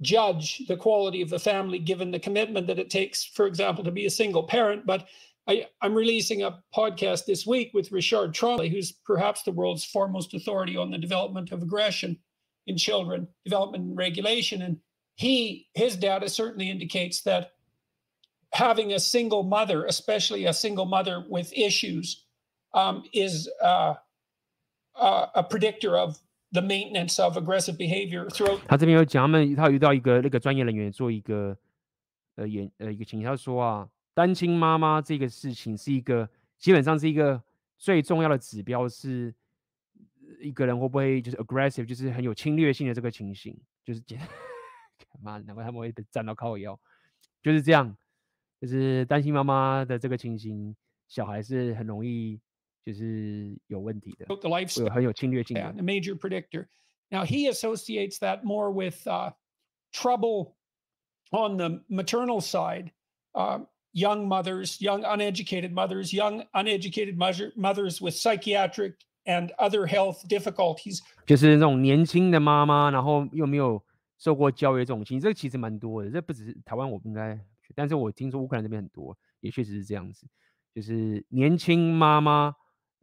[0.00, 3.90] judge the quality of the family given the commitment that it takes, for example, to
[3.90, 4.86] be a single parent.
[4.86, 5.08] But
[5.48, 10.34] I, am releasing a podcast this week with Richard Trombley, who's perhaps the world's foremost
[10.34, 12.18] authority on the development of aggression
[12.66, 14.62] in children, development and regulation.
[14.62, 14.78] And
[15.16, 17.52] he his data certainly indicates that
[18.52, 22.26] having a single mother, especially a single mother with issues,
[22.72, 23.96] um, is uh,
[24.94, 26.18] a predictor of
[26.50, 28.58] the maintenance of aggressive behavior throughout.
[28.66, 31.56] 他这边有讲，他们他遇到一个那个专业人员做一个
[32.36, 37.42] 呃演呃一个情，他说啊，单亲妈妈这个事情是一个基本上是一个
[37.76, 39.34] 最重要的指标，是
[40.40, 44.02] 一个人会不会就是 aggressive，就是很有侵略性的这个情形，就是
[45.20, 46.78] 妈难怪他们会被站到靠腰，
[47.42, 47.96] 就是这样，
[48.60, 50.74] 就是单亲妈妈的这个情形，
[51.06, 52.40] 小孩是很容易。
[52.84, 54.26] 就是有问题的，
[54.82, 55.62] 有很有侵略性的。
[55.62, 56.68] A major predictor.
[57.10, 59.32] Now he associates that more with uh,
[59.92, 60.56] trouble
[61.30, 62.92] on the maternal side.
[63.34, 63.60] Uh,
[63.92, 68.94] young mothers, young uneducated mothers, young uneducated mother, mothers with psychiatric
[69.26, 71.00] and other health difficulties.
[71.26, 73.82] 就是那种年轻的妈妈，然后又没有
[74.18, 76.10] 受过教育这种情，这个其实蛮多的。
[76.10, 77.38] 这不只是台湾，我不应该，
[77.74, 80.26] 但是我听说乌克兰这边很多，也确实是这样子，
[80.74, 82.54] 就是年轻妈妈。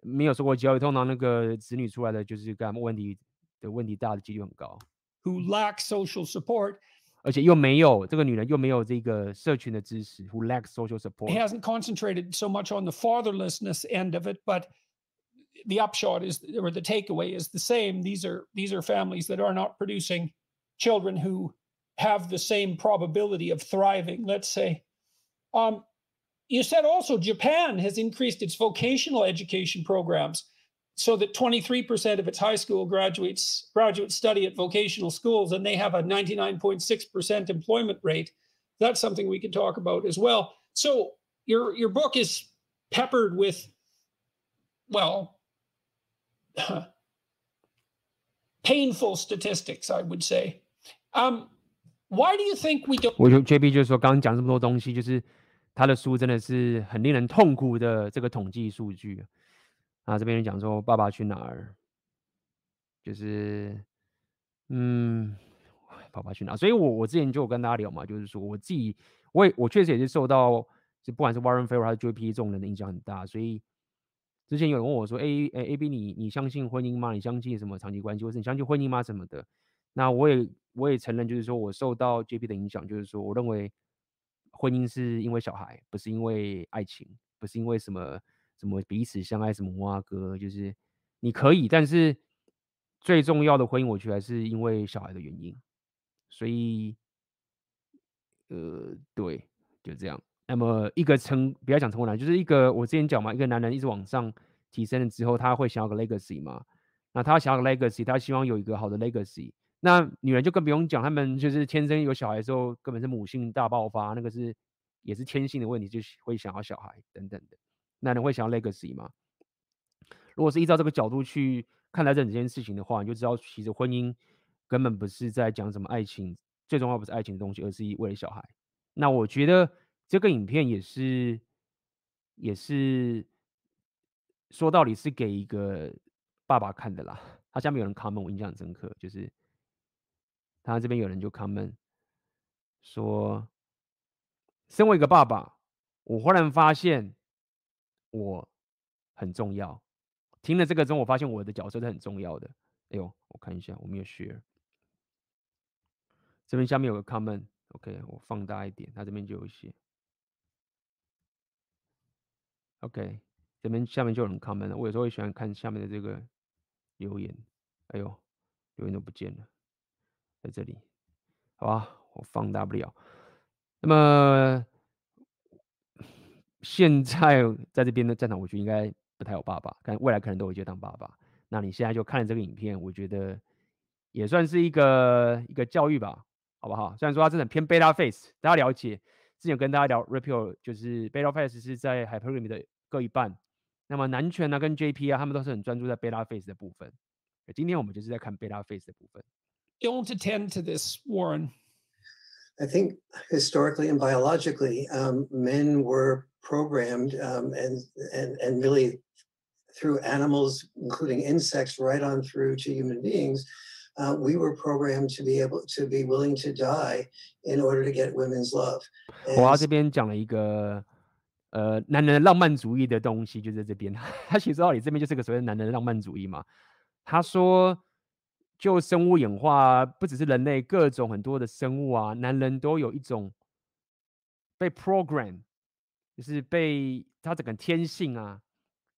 [0.05, 3.19] 没有受过教育，通常那个子女出来的就是干问题
[3.61, 4.79] 的问题大的几率很高。
[5.25, 6.79] Who lack social support，
[7.23, 10.25] 而且又没有这个女人又没有这个社群的支持。
[10.29, 14.69] Who lacks social support？He hasn't concentrated so much on the fatherlessness end of it, but
[15.67, 18.03] the upshot is, or the takeaway is the same.
[18.03, 20.33] These are these are families that are not producing
[20.79, 21.53] children who
[21.99, 24.25] have the same probability of thriving.
[24.25, 24.85] Let's say.
[25.53, 25.85] Um,
[26.49, 30.45] you said also Japan has increased its vocational education programs
[30.97, 35.77] so that 23% of its high school graduates graduates study at vocational schools and they
[35.77, 38.33] have a 99.6% employment rate.
[38.81, 40.55] That's something we can talk about as well.
[40.75, 41.13] So
[41.47, 42.45] your your book is
[42.91, 43.67] peppered with
[44.89, 45.39] well
[48.63, 50.61] painful statistics, I would say.
[51.15, 51.49] Um,
[52.09, 53.15] why do you think we don't?
[53.19, 55.23] 我就 JB 就是说，刚刚讲这么多东西，就是
[55.76, 59.26] 他的书真的是很令人痛苦的这个统计数据
[60.06, 60.18] 啊！
[60.18, 61.76] 这边讲说《爸爸去哪儿》，
[63.06, 63.84] 就是
[64.70, 65.36] 嗯，
[66.12, 66.56] 《爸爸去哪儿》。
[66.58, 68.96] 所以我我之前就有跟大家聊嘛，就是说我自己，
[69.34, 70.66] 我也我确实也是受到，
[71.04, 73.26] 就不管是 Warren f a r r e 还是 JP 这种人的影响很大。
[73.26, 73.62] 所以
[74.48, 75.24] 之前有人问我说：“哎
[75.54, 77.12] 哎，A B，你你相信婚姻吗？
[77.12, 79.04] 你相信什么长期关系，或是你相信婚姻吗？
[79.04, 79.46] 什么的？”
[79.92, 83.70] 那我也我也承认，就是说我受到 JP 的影响，就是说我认为。
[84.58, 87.08] 婚姻是因为小孩，不是因为爱情，
[87.40, 88.20] 不是因为什么
[88.58, 90.74] 什么彼此相爱，什么哇哥，就是
[91.20, 92.16] 你可以，但是
[93.00, 95.56] 最重要的婚姻，我觉得还是因为小孩的原因。
[96.30, 96.96] 所以，
[98.50, 99.48] 呃，对，
[99.84, 100.22] 就这样。
[100.48, 104.34] 那么一个成，不要讲成功男，就是一个我之前讲嘛，一个男人一直往上
[104.72, 106.66] 提升了之后，他会想要个 legacy 嘛？
[107.14, 109.54] 那他想要个 legacy，他希望有一个好的 legacy。
[109.82, 114.56] 那女人就更不用讲，她们就是天生有小孩之后，根本是母性大爆发，那个是
[115.04, 117.58] 也是天性的问题，就会想要小孩等等的。
[118.00, 119.12] 男人会想要 legacy 吗？
[120.34, 124.14] 如果是依照这个角度去看待这整件事情的话，你就知道其实婚姻
[124.68, 126.36] 根本不是在讲什么爱情，
[126.68, 128.44] 最重要不是爱情的东西，而是为了小孩。
[128.96, 129.72] 那我觉得
[130.08, 131.40] 这个影片也是
[132.36, 133.24] 也是
[134.50, 135.94] 说到底是给一个
[136.48, 137.22] 爸爸看的啦。
[137.52, 139.32] 他下面有人 comment，我印象很深刻，就是。
[140.66, 141.72] 他这边有人就 comment
[142.82, 143.48] 说，
[144.68, 145.60] 身为一个爸爸，
[146.04, 147.14] 我忽然发现
[148.10, 148.50] 我
[149.14, 149.80] 很重要。
[150.42, 152.50] 听了这个之后，我发现我的角色是很重要的。
[152.90, 154.42] 哎呦，我看一下，我没有 share。
[156.48, 159.72] 这边下面有个 comment，OK，我放大一点，他这边就有写。
[162.80, 163.20] OK，
[163.62, 164.76] 这边下面就有人 comment 了。
[164.76, 166.20] 我有时候会喜欢看下面的这个
[166.98, 167.38] 留言。
[167.90, 168.20] 哎呦，
[168.78, 169.48] 留言都不见了。
[170.46, 170.78] 在这里，
[171.56, 172.94] 好吧，我放大不了。
[173.82, 174.66] 那么
[176.62, 181.18] 现在在这边的战场，我觉得应该不太有爸爸，但未来可能都会去当爸爸。
[181.50, 183.40] 那你现在就看了这个影片，我觉得
[184.12, 186.26] 也算是一个一个教育吧，
[186.60, 186.96] 好不好？
[186.98, 189.00] 虽然说它真的偏 beta face，大家了解。
[189.38, 193.38] 之前跟大家聊 Rapio，就是 beta face 是在 hypergamy 的各一半。
[193.88, 196.92] 那么男权呢、跟 JP 啊，他们都是很专注在 beta face 的部分。
[197.54, 199.24] 今天我们就是在看 beta face 的部分。
[199.81, 201.51] Don't attend to this, Warren.
[202.61, 202.99] I think
[203.31, 207.79] historically and biologically, um, men were programmed um, and,
[208.13, 209.01] and, and really
[209.75, 213.47] through animals, including insects, right on through to human beings,
[213.97, 217.09] uh, we were programmed to be able to be willing to die
[217.45, 218.83] in order to get women's love.
[219.37, 220.85] 我这边讲了一个
[221.51, 223.95] 呃男人的浪漫主义的东西，就在这边。
[224.29, 226.45] 他其实道理这边就是个所谓的男人的浪漫主义嘛。
[227.05, 227.79] 他说，
[228.58, 233.32] 就生物演化，不只是人类，各种很多的生物啊，男人都有一种
[234.58, 235.40] 被 program，
[236.16, 238.42] 就是被他整个天性啊，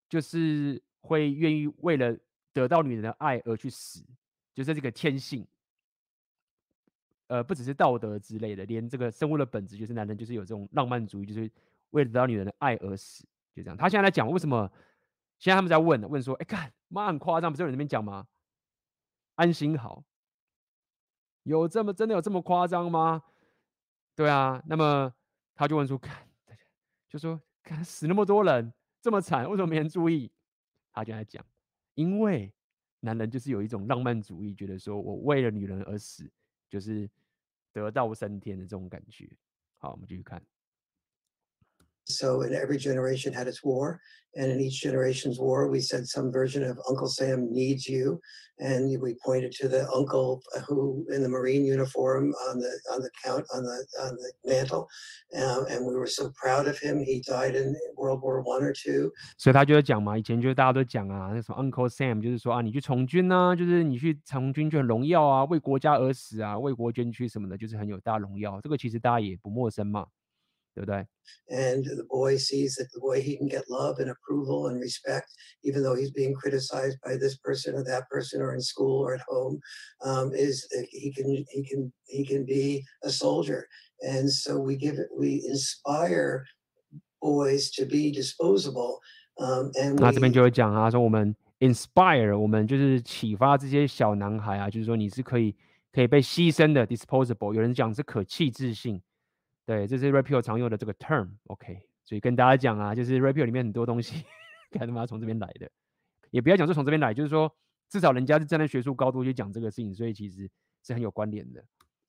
[0.08, 2.16] 就是会愿意为了
[2.54, 4.04] 得到女人的爱而去死。
[4.54, 5.46] 就是这个天性，
[7.28, 11.48] 呃，不只是道德之类的，连这个生物的本质就是男人就是有这种浪漫主义，就是
[11.92, 13.78] 为了得到女人的爱而死，就这样。
[13.78, 14.72] 他现在来讲为什么？
[15.38, 18.26] 现在他们在问，问说，哎，看妈很夸张，不是有人在那边讲吗？
[19.38, 20.04] 安心好，
[21.42, 23.24] 有这么真的有这么夸张吗？
[24.14, 25.12] 对啊，那么
[25.56, 26.30] 他就问说，看，
[27.10, 28.72] 就说看死那么多人，
[29.02, 30.32] 这么惨，为什么没人注意？
[30.92, 31.44] 他就在讲，
[31.96, 32.54] 因为。
[33.02, 36.30] 男人就是有一种浪漫主义，觉得说我为了女人而死，
[36.68, 37.08] 就是
[37.72, 39.30] 得道升天的这种感觉。
[39.78, 40.44] 好，我们继续看。
[42.07, 44.01] So in every generation had its war,
[44.35, 48.21] and in each generation's war, we said some version of Uncle Sam needs you,
[48.59, 53.11] and we pointed to the uncle who in the Marine uniform on the on the
[53.25, 54.89] count on the on the mantle,
[55.37, 57.05] um, and we were so proud of him.
[57.05, 59.13] He died in World War One or two.
[59.39, 68.61] 所以他就在讲嘛，以前就是大家都讲啊，那什么 Uncle Sam，就是说啊，你去从军啊，就是你去从军就很荣耀啊，为国家而死啊，为国捐躯什么的，就是很有大荣耀。
[68.61, 70.07] 这个其实大家也不陌生嘛。
[70.77, 71.07] 对不对？
[71.49, 75.29] And the boy sees that the way he can get love and approval and respect,
[75.63, 79.15] even though he's being criticized by this person or that person, or in school or
[79.15, 79.61] at home,
[80.03, 83.67] um, is he can he can he can be a soldier.
[84.01, 86.45] And so we give it we inspire
[87.21, 89.01] boys to be disposable.
[89.39, 95.55] Um, and 那这边就会讲啊，说我们 inspire，我们就是启发这些小男孩啊，就是说你是可以
[95.93, 97.55] 可以被牺牲的 disposable。
[97.55, 99.01] 有人讲是可弃置性。
[99.68, 104.24] 对，这是 Rapio 常用的这个 term，OK，所以跟大家讲啊，就是 Rapio 里面很多东西，
[104.72, 105.70] 看他妈从这边来的，
[106.32, 107.54] 也不要讲说从这边来，就是说
[107.90, 110.50] 至少人家是站在学术高度去讲这个事情，所以其实
[110.86, 111.62] 是很有关联的。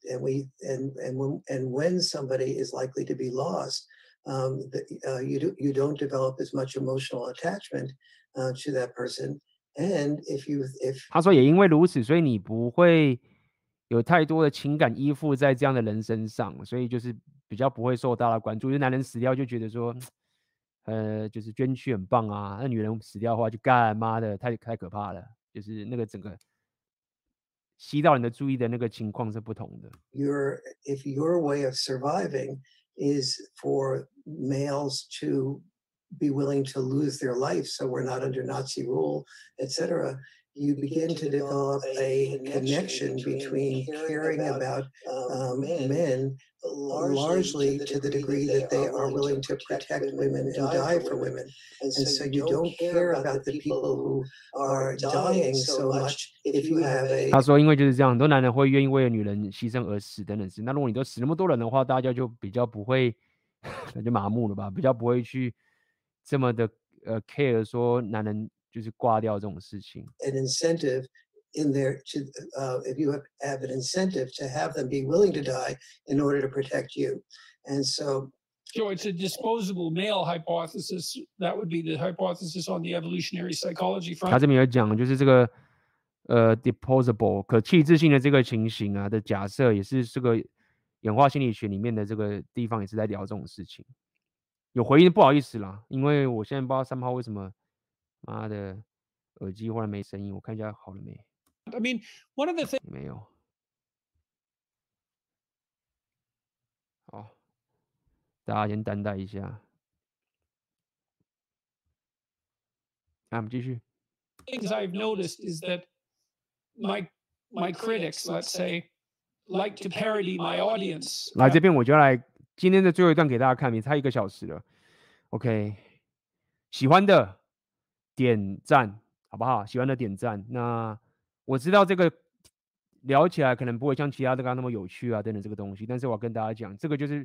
[0.04, 3.86] And we and and when and when somebody is likely to be lost,
[4.22, 7.90] um, the, uh, you do you don't develop as much emotional attachment,
[8.34, 9.40] uh, to that person.
[9.74, 13.18] And if you if 他说也因为如此，所以你不会
[13.88, 17.16] 有太多的情感依附在这样的人身上，所以就是。
[17.48, 19.94] 比较不会受大家关注，就是男人死掉就觉得说，
[20.84, 22.58] 呃，就是捐躯很棒啊。
[22.60, 26.36] 那女人死掉的话就干妈的太太可怕了，就是那个整个
[27.78, 29.90] 吸到你的注意的那个情况是不同的。
[30.10, 32.58] Your if your way of surviving
[32.96, 35.62] is for males to
[36.18, 39.24] be willing to lose their life, so we're not under Nazi rule,
[39.58, 40.18] etc.
[40.57, 46.37] You begin to develop a connection between caring about um, men.
[46.65, 51.45] largely to the degree that they are willing to protect women and die for women.
[51.81, 54.23] And so you don't care about the people who
[54.59, 60.61] are dying so much if you have a 他说，因为就是这样，很多男人会愿意为了女人牺牲而死等等是。
[60.61, 63.13] 那如果你都死那么多人的话，大家就比较不会，
[63.93, 64.69] 那就麻木了吧？
[64.69, 65.53] 比较不会去
[66.23, 66.69] 这么的
[67.05, 70.06] 呃 care 说男人 就是挂掉这种事情。
[70.20, 71.06] An incentive
[71.54, 72.20] in there to
[72.56, 75.76] uh, if you have, have an incentive to have them be willing to die
[76.06, 77.22] in order to protect you
[77.66, 78.30] and so
[78.66, 84.14] so it's a disposable male hypothesis that would be the hypothesis on the evolutionary psychology
[84.14, 85.48] front 他这边有讲就是这个
[86.28, 90.36] 呃 disposable 可弃置性的这个情形啊的假设也是这个
[91.00, 93.84] 演化心理学里面的这个地方也是在聊这种事情
[94.72, 97.50] 有回应不好意思啦因为我现在不知道三号为什么
[98.20, 98.82] 妈的
[99.36, 101.12] 耳机忽然没声音我看一下好了没
[101.66, 102.02] I mean,
[102.34, 103.26] one of the things 没有。
[107.06, 107.36] 好，
[108.44, 109.60] 大家先担待一下。
[113.28, 113.82] 那我们继续。
[114.46, 115.84] Things I've noticed is that
[116.74, 117.06] my
[117.50, 118.88] my critics, let's say,
[119.44, 121.30] like to parody my audience.
[121.38, 122.16] 来这边我就来
[122.56, 124.64] 今天的最后一段给大家看，也差一个小时了。
[125.30, 125.76] OK，
[126.70, 127.37] 喜欢的
[128.18, 128.98] 点赞，
[129.28, 129.64] 好不好？
[129.64, 130.44] 喜欢的点赞。
[130.48, 130.98] 那
[131.44, 132.12] 我知道这个
[133.02, 135.86] 聊起来可能不会像其他的刚那么有趣啊，等等这个东西。
[135.86, 137.24] 但是我要跟大家讲，这个就是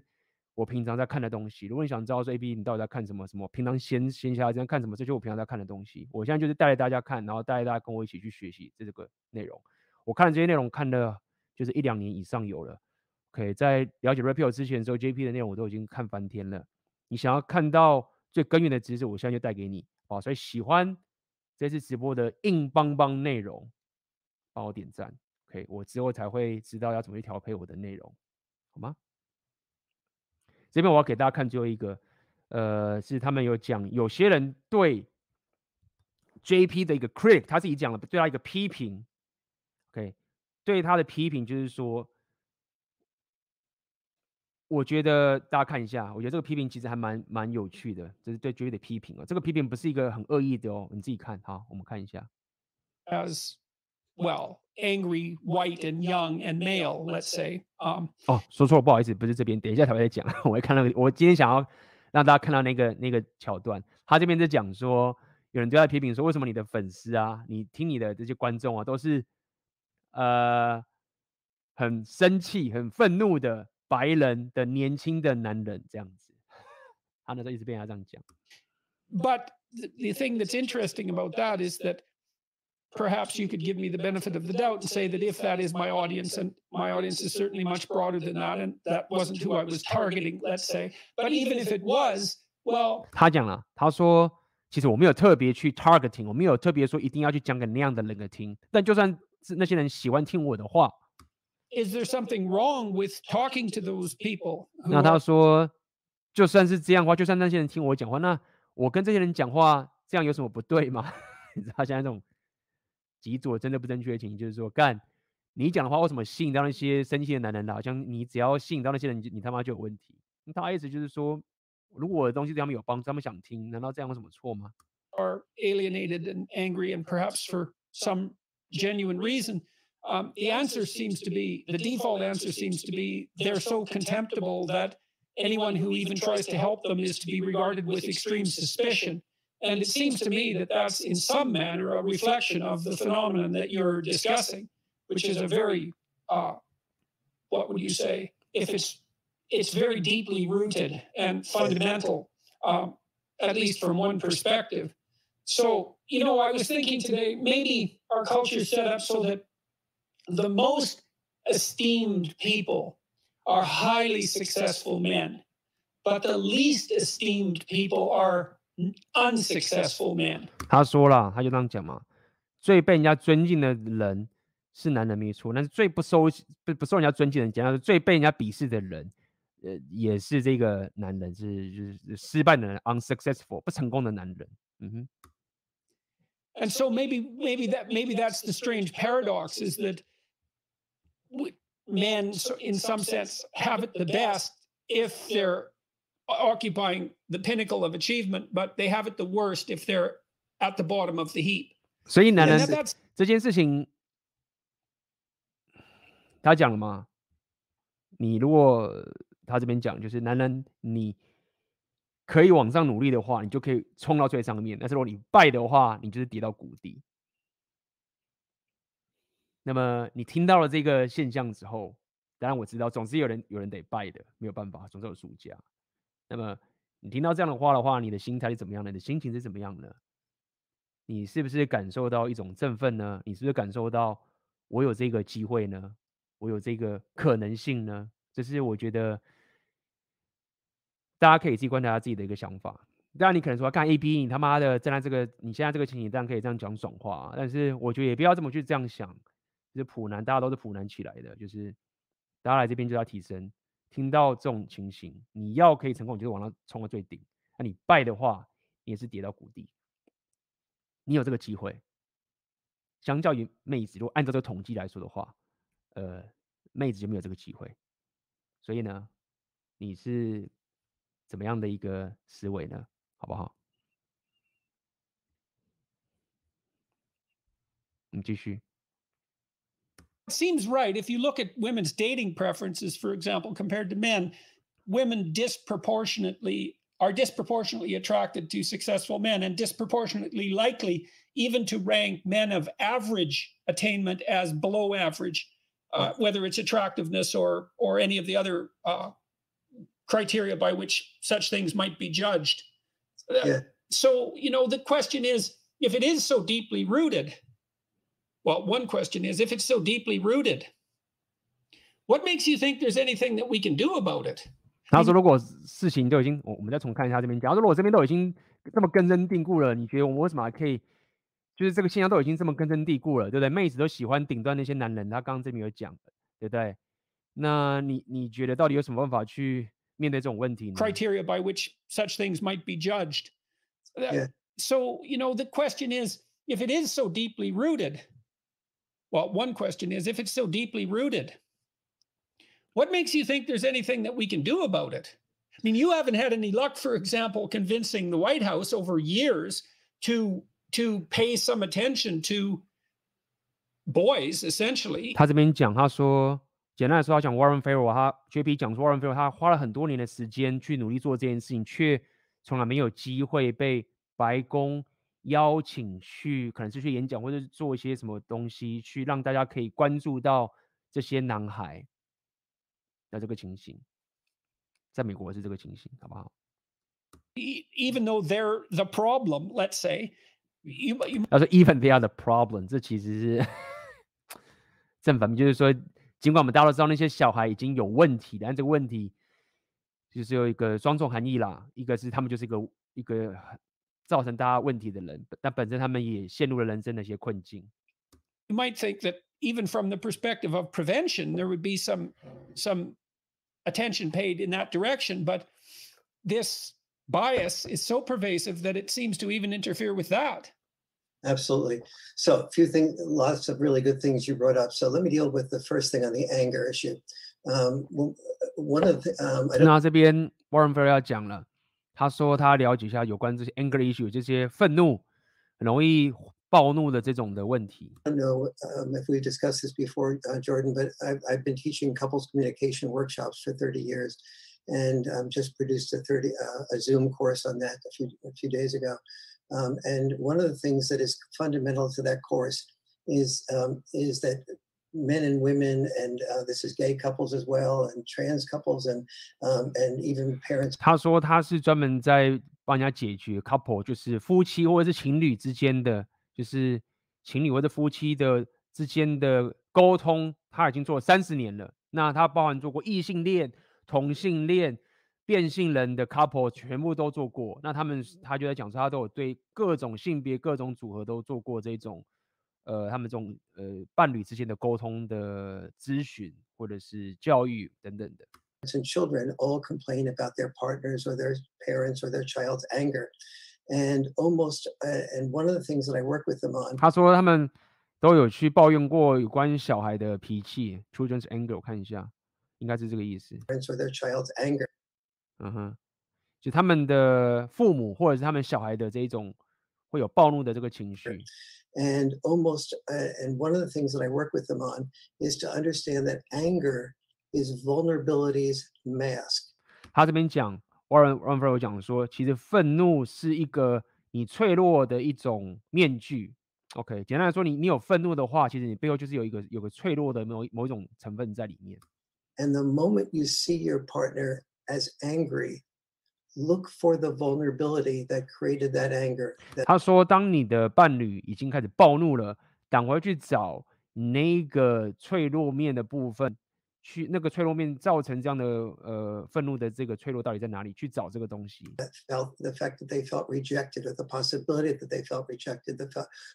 [0.54, 1.66] 我平常在看的东西。
[1.66, 6.08] 如果你想知道说 AB 你到底在看什么，什么平常闲闲暇时间看什么，这就是我平常在看的东西。
[6.12, 9.60] 我现在就是带着大家看，然后带着大家跟我一起去学习这个内容。
[10.06, 11.18] 我看这些内容看了
[11.56, 12.80] 就是一两年以上有了。
[13.32, 16.64] OK，在了解 Rapio 之前的时候，JP 的内容我都已经看翻天了。
[17.08, 19.84] 你想要看到最根源的知识，我现在就带给你。
[20.14, 20.96] 好，所以喜欢
[21.58, 23.72] 这次直播的硬邦邦内容，
[24.54, 25.14] 帮我点赞。
[25.50, 28.16] OK，我之后才会知道要怎么去调配我的内容，
[28.74, 28.96] 好吗？
[30.72, 32.00] 这边我要给大家看最后一个，
[32.50, 35.06] 呃，是他们有讲，有些人对
[36.44, 39.06] JP 的一个 critic，他自己讲了对他一个批评。
[39.92, 40.16] OK，
[40.64, 42.10] 对他的批评就是说。
[44.70, 49.26] 我觉得大家看一下，我觉得这个批评其实还蛮蛮有趣的，这是对 JP 的批评哦。
[49.26, 51.38] 这个批评不是一个很恶意的哦，你自己看。
[51.40, 52.28] 哈，我们看一下。
[53.06, 53.54] As
[54.16, 57.64] well, angry, white and young and male, let's say.
[57.78, 58.08] Um.
[58.26, 60.26] 哦，说错了，不好意思，不是这边，等一下才会再讲。
[60.46, 61.64] 我会看到，我今天想要
[62.12, 63.84] 让大家看到那个那个桥段。
[64.08, 65.16] 他这边在讲说，
[65.52, 69.24] 有人对他批评说，为什么你的粉丝啊，你听你的这些观众啊，都是
[70.14, 70.84] 呃
[71.76, 73.68] 很生气、很愤怒的。
[73.93, 76.33] 白人的年轻的男人这样子，
[77.25, 78.23] 他那时候一直被他这样讲。
[79.11, 82.01] But the thing that's interesting about that is that
[82.95, 85.61] perhaps you could give me the benefit of the doubt and say that if that
[85.61, 89.43] is my audience, and my audience is certainly much broader than that, and that wasn't
[89.43, 90.93] who I was targeting, let's say.
[91.17, 94.31] But even if it was, well，他讲了，他说
[94.71, 100.93] 其实我没有特别去 targeting，我没有特别说一定要去讲给那样的人听，但就算是那些人喜欢听我的话。
[101.76, 104.68] Is there something wrong with talking to those people？
[104.86, 105.70] 那他说，
[106.32, 108.40] 就算是这样的话，就算那些人听我讲话，那
[108.76, 111.12] 我跟这些人讲话，这样有什么不对吗？
[111.56, 112.22] 你知道现在这种
[113.20, 115.00] 极左真的不正确的情形，就是说，干
[115.54, 117.74] 你讲的话，为什么吸引到那些生气的男人呢？
[117.74, 120.16] 好像你只要吸引到那些人，你他妈就有问题。
[120.44, 121.42] 那他意思就是说，
[121.90, 124.72] 如果我的东西对他们有帮助，他们想听，难道这样有什么错吗
[125.18, 128.32] ？Are alienated and angry and perhaps for some
[128.72, 129.62] genuine reason.
[130.06, 134.68] Um, the answer seems to be the default answer seems to be they're so contemptible
[134.68, 134.98] that
[135.38, 139.22] anyone who even tries to help them is to be regarded with extreme suspicion.
[139.62, 143.54] And it seems to me that that's in some manner a reflection of the phenomenon
[143.54, 144.68] that you're discussing,
[145.08, 145.94] which is a very,
[146.30, 146.56] uh,
[147.50, 148.34] what would you say?
[148.54, 149.00] If it's
[149.50, 152.30] it's very deeply rooted and fundamental,
[152.64, 152.96] um,
[153.40, 154.94] at least from one perspective.
[155.46, 159.46] So, you know, I was thinking today, maybe our culture is set up so that
[160.27, 161.01] the most
[161.47, 162.99] esteemed people
[163.45, 165.43] are highly successful men,
[166.05, 168.59] but the least esteemed people are
[169.15, 170.49] unsuccessful men.
[170.69, 172.03] 他说了，他就这样讲嘛，
[172.61, 174.29] 最被人家尊敬的人
[174.75, 176.25] 是男人没错，但是最不受
[176.65, 179.11] 不不受人家尊敬的人，讲到最被人家鄙视的人，
[179.63, 184.49] 呃，也是这个男人，是就是失败的人，unsuccessful 不成功的男人。
[184.81, 185.09] 嗯哼。
[186.61, 190.03] And so maybe maybe that maybe that's the strange paradox is that
[191.88, 194.52] men, in some sense, have it the best
[194.88, 195.72] if they're
[196.28, 200.18] occupying the pinnacle of achievement, but they have it the worst if they're
[200.62, 201.76] at the bottom of the heap.
[202.06, 202.60] 所以男人
[203.16, 203.88] 这件事情，
[206.42, 207.08] 他讲了吗？
[208.18, 208.90] 你如果
[209.46, 211.16] 他这边讲，就是男人你
[212.26, 217.02] 可以往上努力的话，你就可以冲到最上面；但是如果你败的话，你就是跌到谷底。
[219.64, 221.96] 那么你听到了这个现象之后，
[222.38, 225.58] 当然我知道总是有人有人得败的，没有办法，总是有输家。
[226.28, 226.58] 那么
[227.00, 228.92] 你听到这样的话的话，你的心态是怎么样的？
[228.92, 229.96] 你的心情是怎么样的？
[231.06, 233.22] 你是不是感受到一种振奋呢？
[233.26, 234.20] 你是不是感受到
[234.68, 235.96] 我有这个机会呢？
[236.40, 238.12] 我有这个可能性呢？
[238.32, 239.22] 这是我觉得
[241.20, 242.88] 大家可以自己观察下自己的一个想法。
[243.18, 249.16] 当然你可能说看 AB，你他妈的站在这个你现在这个情形，当然可以这样讲爽话，啊但是我觉得也不要这么去这样想。
[249.74, 251.76] 就是普男，大家都是普男起来的，就是
[252.42, 253.52] 大家来这边就要提升。
[253.90, 257.20] 听到这种情形，你要可以成功，你就往上冲到最顶；
[257.58, 258.50] 那你败的话，
[258.86, 259.70] 也是跌到谷底。
[261.04, 261.80] 你有这个机会，
[263.02, 265.36] 相较于妹子，如果按照这个统计来说的话，
[265.90, 266.24] 呃，
[266.72, 267.76] 妹子就没有这个机会。
[268.62, 269.08] 所以呢，
[269.78, 270.50] 你是
[271.28, 272.88] 怎么样的一个思维呢？
[273.18, 273.56] 好不好？
[278.10, 278.60] 你继续。
[280.30, 280.96] Seems right.
[280.96, 284.32] If you look at women's dating preferences, for example, compared to men,
[284.88, 292.52] women disproportionately are disproportionately attracted to successful men and disproportionately likely even to rank men
[292.52, 295.50] of average attainment as below average,
[295.94, 299.10] uh, whether it's attractiveness or or any of the other uh,
[300.08, 302.64] criteria by which such things might be judged.
[303.30, 303.60] Uh, yeah.
[303.92, 307.34] So you know the question is, if it is so deeply rooted,
[308.45, 310.67] well, one question is, if it's so deeply rooted,
[312.07, 314.49] what makes you think there's anything that we can do about it?
[314.91, 317.39] 他说：“如果事情都已经，我我们再重看一下这边。
[317.39, 318.35] 假如说我这边都已经
[318.73, 320.81] 这么根深蒂固了，你觉得我们为什么还可以？
[321.57, 323.49] 就是这个现象都已经这么根深蒂固了，对不对？
[323.49, 325.95] 妹子都喜欢顶端那些男人，他刚刚这边有讲，
[326.39, 326.77] 对不对？
[327.35, 330.75] 那你你觉得到底有什么办法去面对这种问题呢？
[330.75, 333.27] Criteria by which such things might be judged.
[333.95, 334.29] Yeah.
[334.57, 338.01] So you know the question is, if it is so deeply rooted,
[339.13, 341.33] well, one question is, if it's so deeply rooted.”
[342.75, 345.17] What makes you think there's anything that we can do about it?
[345.57, 349.65] I mean, you haven't had any luck, for example, convincing the White House over years
[350.03, 352.63] to to pay some attention to
[353.87, 355.15] boys, essentially.
[355.15, 356.41] 他这边讲，他说，
[356.77, 362.01] 简单来说，他讲 Warren Farrell，他 JP 讲说 Warren Farrell，他花了很多年的时间去努力做这件事情，却
[362.45, 363.85] 从来没有机会被
[364.15, 364.85] 白宫
[365.24, 370.54] 邀请去，可能是去演讲或者做一些什么东西，去让大家可以关注到
[370.92, 371.86] 这些男孩。
[373.12, 373.80] 的这个情形，
[374.92, 376.32] 在美国是这个情形，好不好
[377.36, 380.16] ？Even though they're the problem, let's say,
[380.64, 380.98] you.
[381.30, 383.48] 他说 even they are the problem，这其实是
[385.00, 385.72] 正反面，就是说，
[386.20, 389.14] 尽管我们大家都知道那些小孩已经有问题，但这个问题
[390.10, 391.70] 就是有一个双重含义啦。
[391.76, 393.38] 一个是他们就是一个一个
[394.13, 397.69] 造成大家问题的人，但本身他们也陷入了人生的一些困境。
[398.49, 402.13] You might think that even from the perspective of prevention, there would be some
[402.55, 402.97] some
[403.65, 405.25] attention paid in that direction.
[405.25, 405.43] But
[406.25, 406.73] this
[407.09, 410.51] bias is so pervasive that it seems to even interfere with that.
[411.25, 411.83] Absolutely.
[412.15, 414.73] So a few things, lots of really good things you brought up.
[414.73, 416.97] So let me deal with the first thing on the anger issue.
[417.45, 417.87] Um,
[418.57, 421.45] one of the, um, 那这边 Warren Farrell 要讲了，
[421.95, 425.01] 他说他了解一下有关这些 anger issue 这些愤怒
[425.59, 426.13] 很容易
[426.49, 427.93] 暴怒的这种的问题。
[428.05, 431.95] I don't know um, if we discussed this before, uh, Jordan, but I've, I've been teaching
[431.95, 434.17] couples communication workshops for 30 years
[434.69, 438.33] and um, just produced a 30 uh, a Zoom course on that a few a
[438.33, 438.97] few days ago.
[439.51, 442.67] Um, and one of the things that is fundamental to that course
[443.07, 444.45] is um, is that
[444.94, 449.06] men and women, and this is gay couples as well, and trans couples, and
[449.42, 450.76] and even parents.
[450.78, 456.06] 他说他是专门在帮人家解决 couple，就是夫妻或者是情侣之间的。
[456.36, 456.82] 就是
[457.24, 461.72] 情侣或者夫妻的之间的沟通，他已经做了三十年了。
[461.92, 463.52] 那他包含做过异性恋、
[463.86, 464.76] 同性恋、
[465.28, 467.60] 变性人的 couple，全部都做过。
[467.62, 472.04] 那他们他就在讲说，他都有对各种性别、各种组合都做过这种，
[472.64, 478.26] 呃，他们这种呃伴侣之间的沟通的咨询或者是教育等等的。
[478.66, 481.36] And children all complain about their partners or their
[481.68, 483.10] parents or their child's anger.
[483.70, 487.50] and almost uh, and one of the things that I work with them on，他说他们
[488.00, 492.10] 都有去抱怨过有关小孩的脾气，children's anger，我看一下，
[492.60, 493.36] 应该是这个意思。
[493.48, 494.68] Or their child's anger，
[495.40, 495.76] 嗯哼，
[496.42, 499.34] 就他们的父母或者是他们小孩的这一种
[499.90, 501.24] 会有暴怒的这个情绪。
[501.75, 505.49] And almost uh, and one of the things that I work with them on is to
[505.49, 506.95] understand that anger
[507.33, 509.53] is vulnerability's mask。
[509.93, 510.61] 他这边讲。
[510.89, 516.33] Warren Warren Farrell 讲说，其实愤怒是一个你脆弱的一种面具。
[516.77, 521.79] OK，简单来说，你你有愤怒的话，其实你背后就是有一个有个脆弱的某某一种成分在里面。
[522.39, 525.61] And the moment you see your partner as angry,
[526.36, 529.36] look for the vulnerability that created that anger.
[529.66, 532.38] 他说，当你的伴侣已经开始暴怒了，
[532.70, 536.36] 赶快去找那个脆弱面的部分。
[536.83, 540.73] 去那个脆弱面造成这样的呃愤怒的这个脆弱到底在哪里？
[540.73, 541.65] 去找这个东西。
[542.09, 545.89] Felt the fact that they felt rejected, or the possibility that they felt rejected, the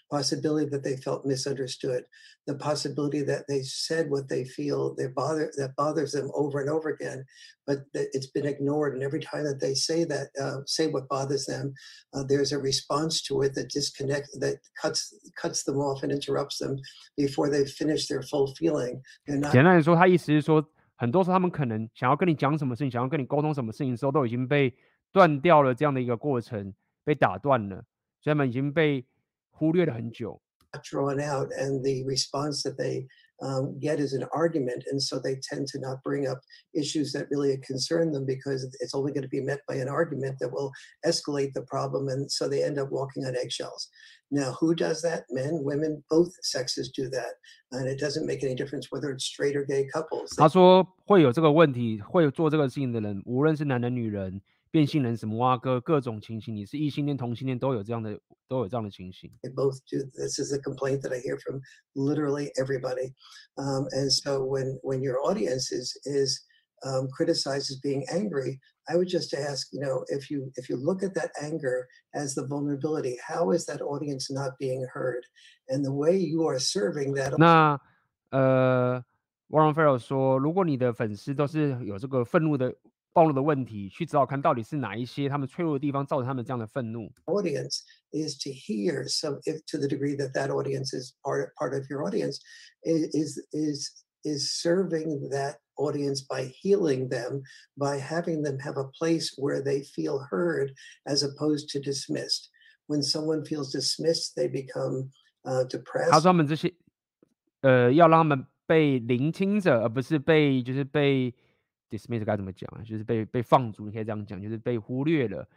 [0.10, 2.06] possibility that they felt misunderstood,
[2.45, 6.70] the possibility that they said what they feel they bother that bothers them over and
[6.70, 7.26] over again,
[7.66, 8.93] but it's been ignored.
[8.93, 11.74] And every time that they say that, uh, say what bothers them,
[12.14, 16.60] uh, there's a response to it that disconnects, that cuts cuts them off and interrupts
[16.60, 16.78] them
[17.16, 19.01] before they finish their full feeling.
[19.26, 20.64] 简单来说，他意思 是说，
[20.97, 24.74] 很多时候他们可能想要跟你讲什么事情，想要跟你沟通什么事情的时候，都已经被
[25.12, 26.72] 断掉了这样的一个过程，
[27.05, 27.76] 被打断了，
[28.20, 29.05] 所以他们已经被
[29.51, 30.41] 忽略了很久。
[30.72, 33.07] Drawn out, and the response that they
[33.41, 34.84] um, get is an argument.
[34.89, 36.39] And so they tend to not bring up
[36.74, 40.38] issues that really concern them because it's only going to be met by an argument
[40.39, 40.72] that will
[41.06, 42.08] escalate the problem.
[42.08, 43.89] And so they end up walking on eggshells.
[44.32, 45.26] Now, who does that?
[45.30, 47.34] Men, women, both sexes do that.
[47.72, 50.34] And it doesn't make any difference whether it's straight or gay couples.
[50.38, 54.41] 他说会有这个问题，会做这个事情的人，无论是男人、女人。
[54.72, 59.30] 变性人什么啊哥各种情形，你是异性恋、同性恋都有这样的都有这样的情形。
[59.43, 60.10] They both do.
[60.18, 61.62] This is a complaint that I hear from
[61.93, 63.14] literally everybody.
[63.54, 66.41] Um, and so when when your audience is is
[66.84, 70.78] um, criticized as being angry, I would just ask, you know, if you if you
[70.78, 75.24] look at that anger as the vulnerability, how is that audience not being heard?
[75.68, 77.38] And the way you are serving that.
[77.38, 77.80] 那
[78.32, 79.04] 呃，
[79.49, 82.74] Warren Farrell 说，如果你的粉丝都是有这个愤怒的。
[83.14, 87.12] 暴露的问题，去找找看到底是哪一些他们脆弱的地方，造成他们这样的愤怒。
[87.26, 87.82] Audience
[88.12, 91.88] is to hear some, if to the degree that that audience is part part of
[91.91, 92.39] your audience,
[92.82, 93.91] is is
[94.24, 97.43] is serving that audience by healing them,
[97.78, 100.74] by having them have a place where they feel heard,
[101.06, 102.49] as opposed to dismissed.
[102.88, 105.12] When someone feels dismissed, they become
[105.43, 106.10] uh, depressed.
[106.10, 106.74] 他说他们这些，
[107.62, 111.32] 呃，要让他们被聆听着，而不是被就是被。
[111.91, 112.82] Dismiss 该怎么讲啊？
[112.82, 115.49] 就是被被放逐，你可以这样讲，就是被忽略了。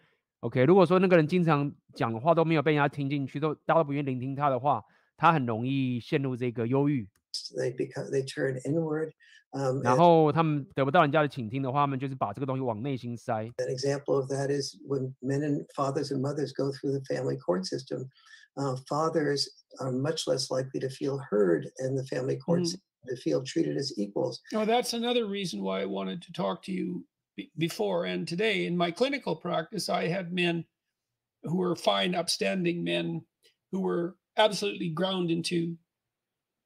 [0.42, 4.84] OK，如果说那个人经常讲的话都没有被人家听进去，都大家都不愿意聆听他的话，
[5.16, 7.08] 他很容易陷入这个忧郁。
[7.56, 9.12] They become they turn inward.
[9.54, 13.44] Um, 然后他们得不到人家的倾听的话，他们就是把这个东西往内心塞。
[13.58, 17.66] An example of that is when men and fathers and mothers go through the family court
[17.66, 18.08] system.
[18.57, 19.49] Uh, fathers
[19.81, 22.81] are much less likely to feel heard in the family court system.
[23.09, 24.41] to feel treated as equals.
[24.55, 27.05] Oh, that's another reason why I wanted to talk to you
[27.59, 28.67] before and today.
[28.67, 30.65] In my clinical practice, I had men
[31.43, 33.23] who were fine, upstanding men
[33.71, 35.77] who were absolutely ground into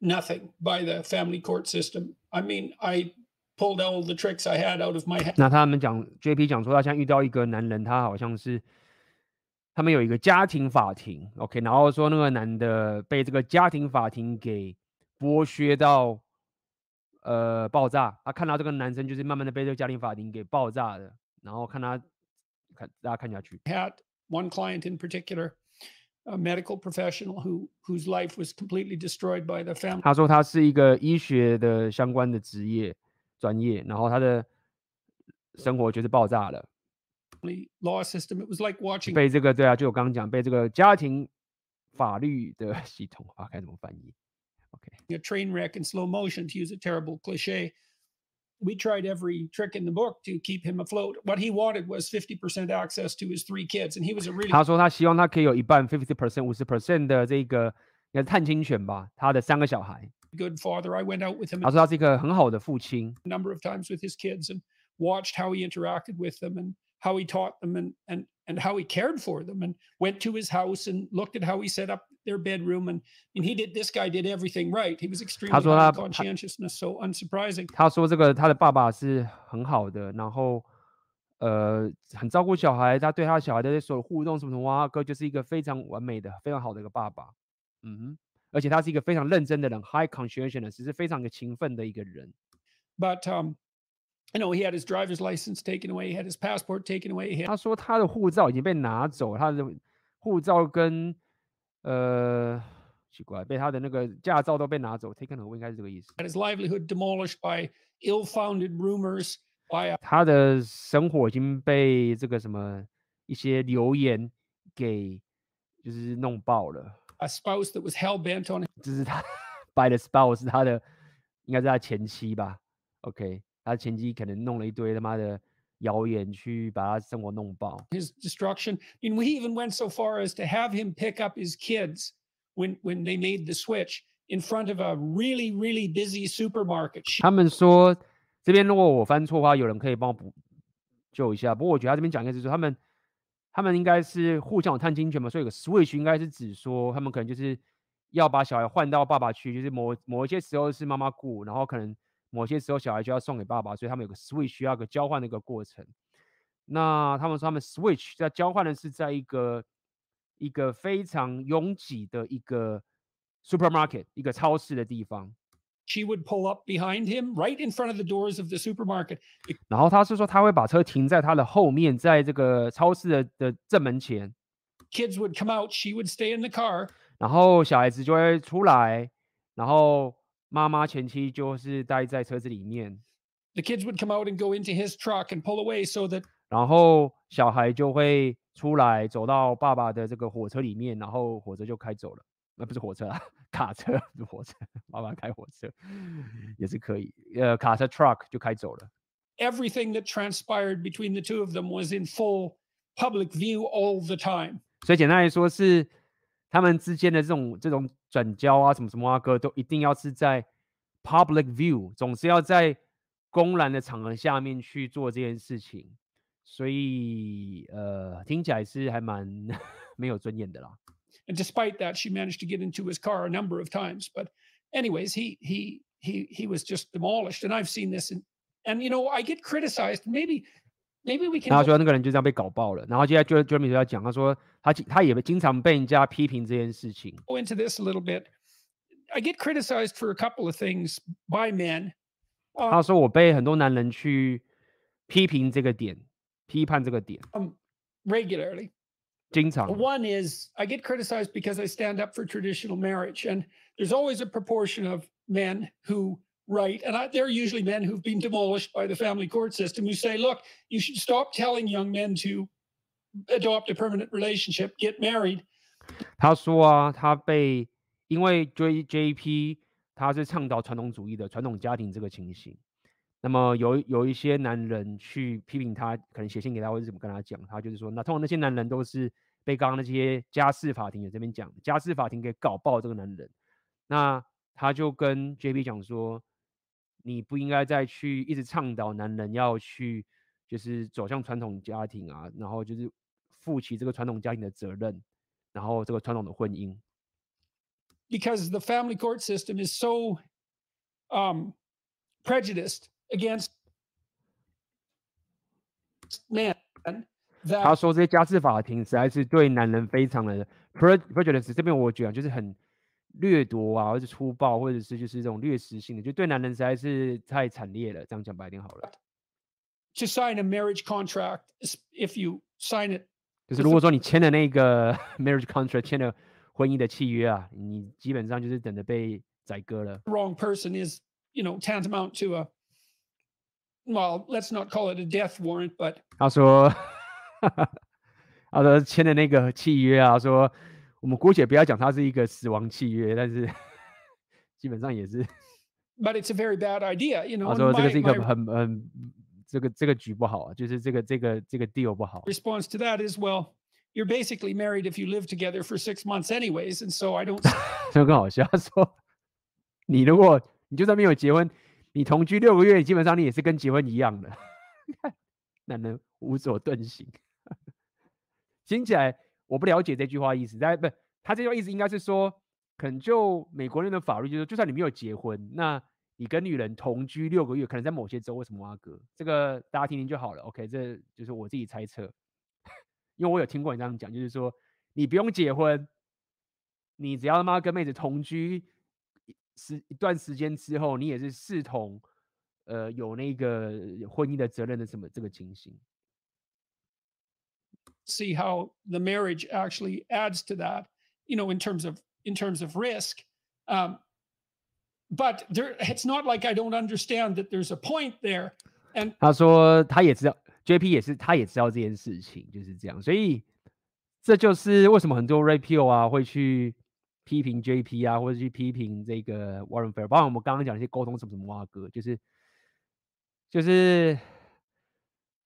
[0.00, 2.14] nothing by the family court system.
[2.32, 3.12] I mean, I
[3.58, 5.34] pulled all the tricks I had out of my head.
[5.36, 8.62] 那他们讲，JP 讲说，他现在遇到一个男人，他好像是
[9.75, 14.75] 他们有一个家庭法庭，OK，然后说那个男的被这个家庭法庭给
[15.19, 16.19] 剥削到。
[17.27, 18.15] 呃，爆炸！
[18.23, 21.11] 他看到这个男生就是慢慢的被这个家庭法庭给爆炸的，
[21.41, 21.99] 然后看他
[22.75, 23.59] 看大家看下去。
[23.65, 23.93] Had
[24.29, 25.53] one client in particular,
[26.25, 30.01] a medical professional who whose life was completely destroyed by the family.
[30.01, 32.95] 他说他是一个医学的相关的职业
[33.39, 34.45] 专业，然后他的
[35.55, 36.63] 生活就是爆炸了。
[37.80, 39.14] Law system, it was like watching.
[39.14, 41.28] 被这个对啊，就我刚刚讲，被这个家庭
[41.96, 44.12] 法律的系统啊，该怎么翻译？
[44.72, 45.14] Okay.
[45.14, 47.72] A train wreck in slow motion, to use a terrible cliche.
[48.60, 51.16] We tried every trick in the book to keep him afloat.
[51.24, 54.50] What he wanted was 50% access to his three kids, and he was a really.
[54.50, 57.74] 他说他希望他可以有一半 fifty percent 五十 percent 的这个
[58.12, 60.08] 应该是探亲权吧，他的三个小孩。
[60.36, 60.94] Good father.
[60.94, 61.62] I went out with him.
[61.62, 63.14] 他说他是一个很好的父亲。
[63.24, 64.60] A number of times with his kids and
[64.98, 68.76] watched how he interacted with them and how he taught them and and and how
[68.76, 71.88] he cared for them and went to his house and looked at how he set
[71.90, 73.00] up their bedroom and
[73.34, 75.60] and he did this guy did everything right he was extremely
[75.92, 80.62] conscientiousness so unsurprising 他说这个他的爸爸是很好的然后
[81.38, 87.28] 呃很照顾小孩他对他小孩的所有互动什么什么啊哥就是一个非常完美的非常好的一个爸爸
[87.82, 88.18] 嗯哼
[88.52, 92.32] 而且他是一个非常认真的人 high conscientiousness 是非常的勤奋的一个人
[92.98, 93.54] but um
[94.32, 97.34] I know he had his driver's license taken away, he had his passport taken away.
[97.36, 97.46] Had...
[97.46, 99.64] 他说他的护照已经被拿走，他的
[100.18, 101.14] 护照跟
[101.82, 102.62] 呃
[103.10, 106.12] 奇怪，被他的那个驾照都被拿走，taken away 应该是这个意思。
[106.16, 107.70] Had his livelihood demolished by
[108.00, 109.36] ill-founded rumors.
[109.68, 112.84] By 他的生活已经被这个什么
[113.26, 114.30] 一些流言
[114.74, 115.20] 给
[115.84, 116.92] 就是弄爆了。
[117.18, 119.22] A spouse that was hell bent on，就是他
[119.74, 120.82] by the spouse 是他的，
[121.44, 122.58] 应该是他前妻吧？
[123.02, 123.42] OK。
[123.65, 125.41] 他前妻可能弄了一堆他妈的
[125.79, 127.75] 谣言去把他生活弄爆。
[127.89, 132.11] His destruction, and we even went so far as to have him pick up his kids
[132.53, 137.03] when when they made the switch in front of a really really busy supermarket.
[137.21, 137.97] 他们说
[138.43, 140.31] 这边如果我翻错的话，有人可以帮我补
[141.11, 141.55] 救一下。
[141.55, 142.77] 不过我觉得他这边讲应该是说他们
[143.51, 147.57] 他们应该是互相有探亲权嘛，所以有个 switch 应该是指说他们可能就是
[148.11, 151.95] 要把小孩换到爸爸去，就是某某一些时候是妈妈顾，然后可能。
[152.34, 155.84] 某些时候小孩就要送给爸爸，所以他们有个 switch 需要个交换的一个过程。
[156.66, 159.64] 那他们说他们 switch 在交换的是在一个
[160.38, 162.80] 一个非常拥挤的一个
[163.44, 165.34] supermarket 一个超市的地方。
[165.86, 169.18] She would pull up behind him, right in front of the doors of the supermarket.
[169.66, 174.32] 然后他是说他会把车停在他的后面，在这个超市的的正门前。
[174.92, 176.88] Kids would come out, she would stay in the car.
[177.18, 179.10] 然后小孩子就会出来，
[179.56, 180.14] 然后。
[180.49, 182.99] 妈妈前妻就是待在车子里面。
[183.53, 192.23] The kids would come out and go into his truck and pull away so that 然后小孩就会出来走到爸爸的这个火车里面，然后火车就开走了。
[192.55, 194.53] 那、呃、不是火车啊，卡车不是火车，
[194.91, 195.69] 爸爸开火车
[196.57, 197.13] 也是可以。
[197.35, 198.89] 呃，卡车 truck 就开走了。
[199.37, 202.55] Everything that transpired between the two of them was in full
[202.95, 204.61] public view all the time.
[204.85, 205.85] 所以简单来说是
[206.49, 210.46] 他们之间的这种这种转交啊，什么什么啊，哥都一定要是在
[211.02, 212.76] public view，总是要在
[213.30, 215.96] 公然的场合下面去做这件事情。
[216.44, 219.46] 所以呃，听起来是还蛮
[219.96, 220.78] 没有尊严的啦。
[221.26, 224.08] And despite that, she managed to get into his car a number of times.
[224.12, 224.28] But
[224.72, 227.44] anyways, he he he he was just demolished.
[227.44, 228.24] And I've seen this in
[228.64, 230.02] And you know, I get criticized.
[230.06, 230.44] Maybe,
[231.04, 231.50] maybe we can.
[231.50, 232.84] 然后说那个人就这样被搞爆了。
[232.88, 237.16] 然后接下来就 Jeremy 就要讲，他说他他也经常被人家批评这件事情。
[237.26, 238.24] Go into this a little bit.
[239.12, 240.98] I get criticized for a couple of things
[241.28, 241.92] by men.
[242.54, 244.42] 他说我被很多男人去
[245.06, 245.96] 批评这个点，
[246.46, 247.20] 批判这个点。
[247.32, 247.54] Um,
[248.04, 248.70] regularly.
[249.30, 249.68] 经常。
[249.68, 253.44] One is I get criticized because I stand up for traditional marriage, and
[253.76, 256.82] there's always a proportion of men who right?
[256.84, 260.18] And I, they're usually men who've been demolished by the family court system who say,
[260.18, 262.48] look, you should stop telling young men to
[263.28, 265.42] adopt a permanent relationship, get married.
[266.18, 267.68] 他说啊，他被
[268.08, 269.58] 因为 J JP
[269.94, 272.56] 他是倡导传统主义的传统家庭这个情形，
[273.20, 279.10] 那么有有一些男人去批评他，可能写信给他或者怎么跟他讲，他就是说，那通常那些男人都是
[279.44, 283.30] 被刚刚那些家事法庭也这边讲，家事法庭给搞爆这个男人，
[283.86, 284.24] 那
[284.54, 286.20] 他就跟 JP 讲说。
[287.07, 290.03] 你不应该再去一直倡导男人要去，
[290.47, 292.91] 就是走向传统家庭啊，然后就是
[293.37, 295.03] 负起这个传统家庭的责任，
[295.53, 296.75] 然后这个传统的婚姻。
[298.09, 300.17] Because the family court system is so
[301.09, 301.53] um,
[302.23, 303.49] prejudiced against
[306.27, 306.55] man.
[307.47, 312.55] 他说这些家事法庭实在是对男人非常的 prejudice，这边我觉得就是很。
[313.19, 318.05] 掠夺啊，或者粗暴，或者是就是这种掠食性的，就对男人实在是太惨烈了。
[318.05, 318.91] 这样讲白点好了。
[319.95, 321.41] To sign a marriage contract,
[321.93, 323.03] if you sign it，
[323.47, 326.13] 就是如果说你签了那个 marriage contract，签了
[326.51, 329.99] 婚姻的契约啊，你基本上就是等着被宰割了。
[330.05, 330.99] Wrong person is,
[331.31, 332.47] you know, tantamount to a,
[333.85, 336.69] well, let's not call it a death warrant, but 他说，
[338.51, 340.51] 他说签的那个契约啊，说。
[341.05, 343.47] 我们姑且不要讲它是一个死亡契约，但是
[344.57, 345.23] 基本上也是。
[346.01, 347.49] But it's a very bad idea, you know.
[347.49, 348.91] 他说这个是一个很很
[349.45, 352.23] 这个这个局不好啊，就是这个这个这个 deal 不好。
[352.25, 353.51] Response to that is well,
[353.93, 357.39] you're basically married if you live together for six months anyways, and so I don't.
[357.93, 358.97] 就更好笑，他说
[359.85, 361.47] 你如果你就算没有结婚，
[361.91, 364.31] 你同居六个月，基本上你也是跟结婚一样的。
[365.65, 367.07] 男人无所遁形，
[368.65, 369.15] 听起来。
[369.47, 370.89] 我不了解这句话意思，但不，
[371.23, 372.31] 他这句话意思应该是说，
[372.77, 375.81] 可能就美国人的法律就是，就算你没有结婚，那
[376.17, 380.41] 你跟女人同居六个月，可能在某些州为什么挖格，这个大家听听就好了。
[380.43, 382.03] OK，这就是我自己猜测，
[383.17, 384.53] 因为我有听过你这样讲，就是说
[384.93, 385.87] 你不用结婚，
[386.95, 388.65] 你只要他妈跟妹子同居
[389.55, 392.01] 时一段时间之后，你也是视同
[392.63, 393.71] 呃有那个
[394.09, 395.77] 婚姻的责任的什么这个情形。
[398.04, 400.86] see how the marriage actually adds to that,
[401.26, 403.18] you know, in terms of in terms of risk.
[403.68, 403.98] Um,
[405.10, 408.52] but there, it's not like I don't understand that there's a point there.
[408.94, 413.44] And 他说他也知道，JP 也是他也知道这件事情就是这样，所以
[414.22, 416.74] 这就是为什么很多 Rapio 啊会去
[417.24, 422.18] 批评 JP 啊，或者去批评这个 Warren Farrell，包括我们刚刚讲那些沟通什么什么挖哥，就是
[423.48, 424.18] 就是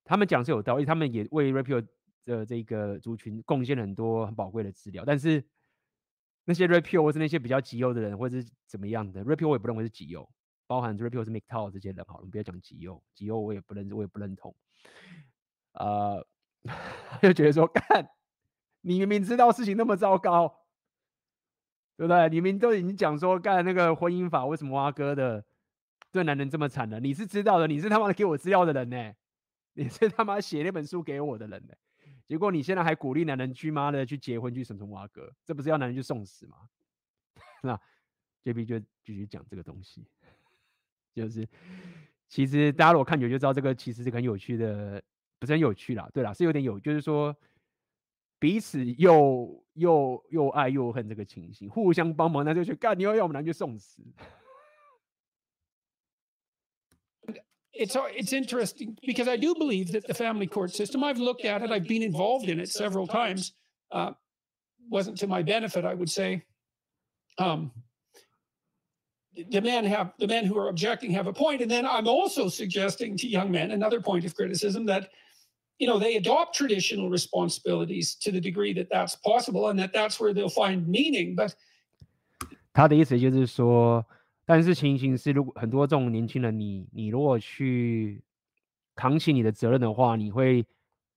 [0.03, 1.87] 他们讲是有道理，他们也为 Rapio。
[2.26, 5.44] 的这个族群贡献了很多很宝贵的资料，但是
[6.46, 10.30] 那些 repeal 或是那些比较极右的人，或者是怎么样的 repeal 我也不认为是极右，
[10.68, 14.56] 包含 repeal 是 mctow 这些人，好了，我们不要讲极右，极右我也不认，我也不认同。
[15.74, 16.26] 呃，
[17.22, 18.10] 就觉得说，干，
[18.82, 20.66] 你明明知道事情那么糟糕，
[21.98, 22.30] 对不对？
[22.30, 25.46] 你明都已经讲说，干那个婚姻法为什么挖哥的
[26.12, 27.00] 对男人这么惨了？
[27.00, 29.14] 你是知道的，你是他妈的给我资料的人呢，
[29.74, 31.74] 你是他妈写那本书给我的人呢。
[32.30, 36.58] 结果你现在还鼓励男人去妈的去结婚去什么什么挖哥，这不是要男人去送死吗？
[37.64, 37.76] 那
[38.44, 40.06] JP 就继续讲这个东西，
[41.12, 41.50] 就是
[42.28, 45.02] 其实大家如果看久就知道这个其实是很有趣的，
[45.40, 47.36] 不是很有趣啦，对啦，是有点有，就是说
[48.38, 54.04] 彼此又又又爱又恨这个情形，互相帮忙，那就去干，你要要我们男人去送死，
[57.79, 61.03] it's it's interesting because I do believe that the family court system.
[61.03, 61.71] I've looked at it.
[61.71, 63.53] I've been involved in it several times.
[63.91, 64.13] Uh,
[64.89, 66.45] wasn't to my benefit, I would say.
[67.39, 67.73] Um,
[69.51, 72.49] the men have the men who are objecting have a point, and then I'm also
[72.49, 75.11] suggesting to young men another point of criticism that
[75.79, 80.21] you know they adopt traditional responsibilities to the degree that that's possible, and that that's
[80.21, 81.35] where they'll find meaning.
[81.35, 81.55] But
[82.73, 84.05] 他的意思就是说。
[84.49, 88.23] 但是情形是，如果很多这种年轻人，你你如果去
[88.95, 90.65] 扛起你的责任的话，你会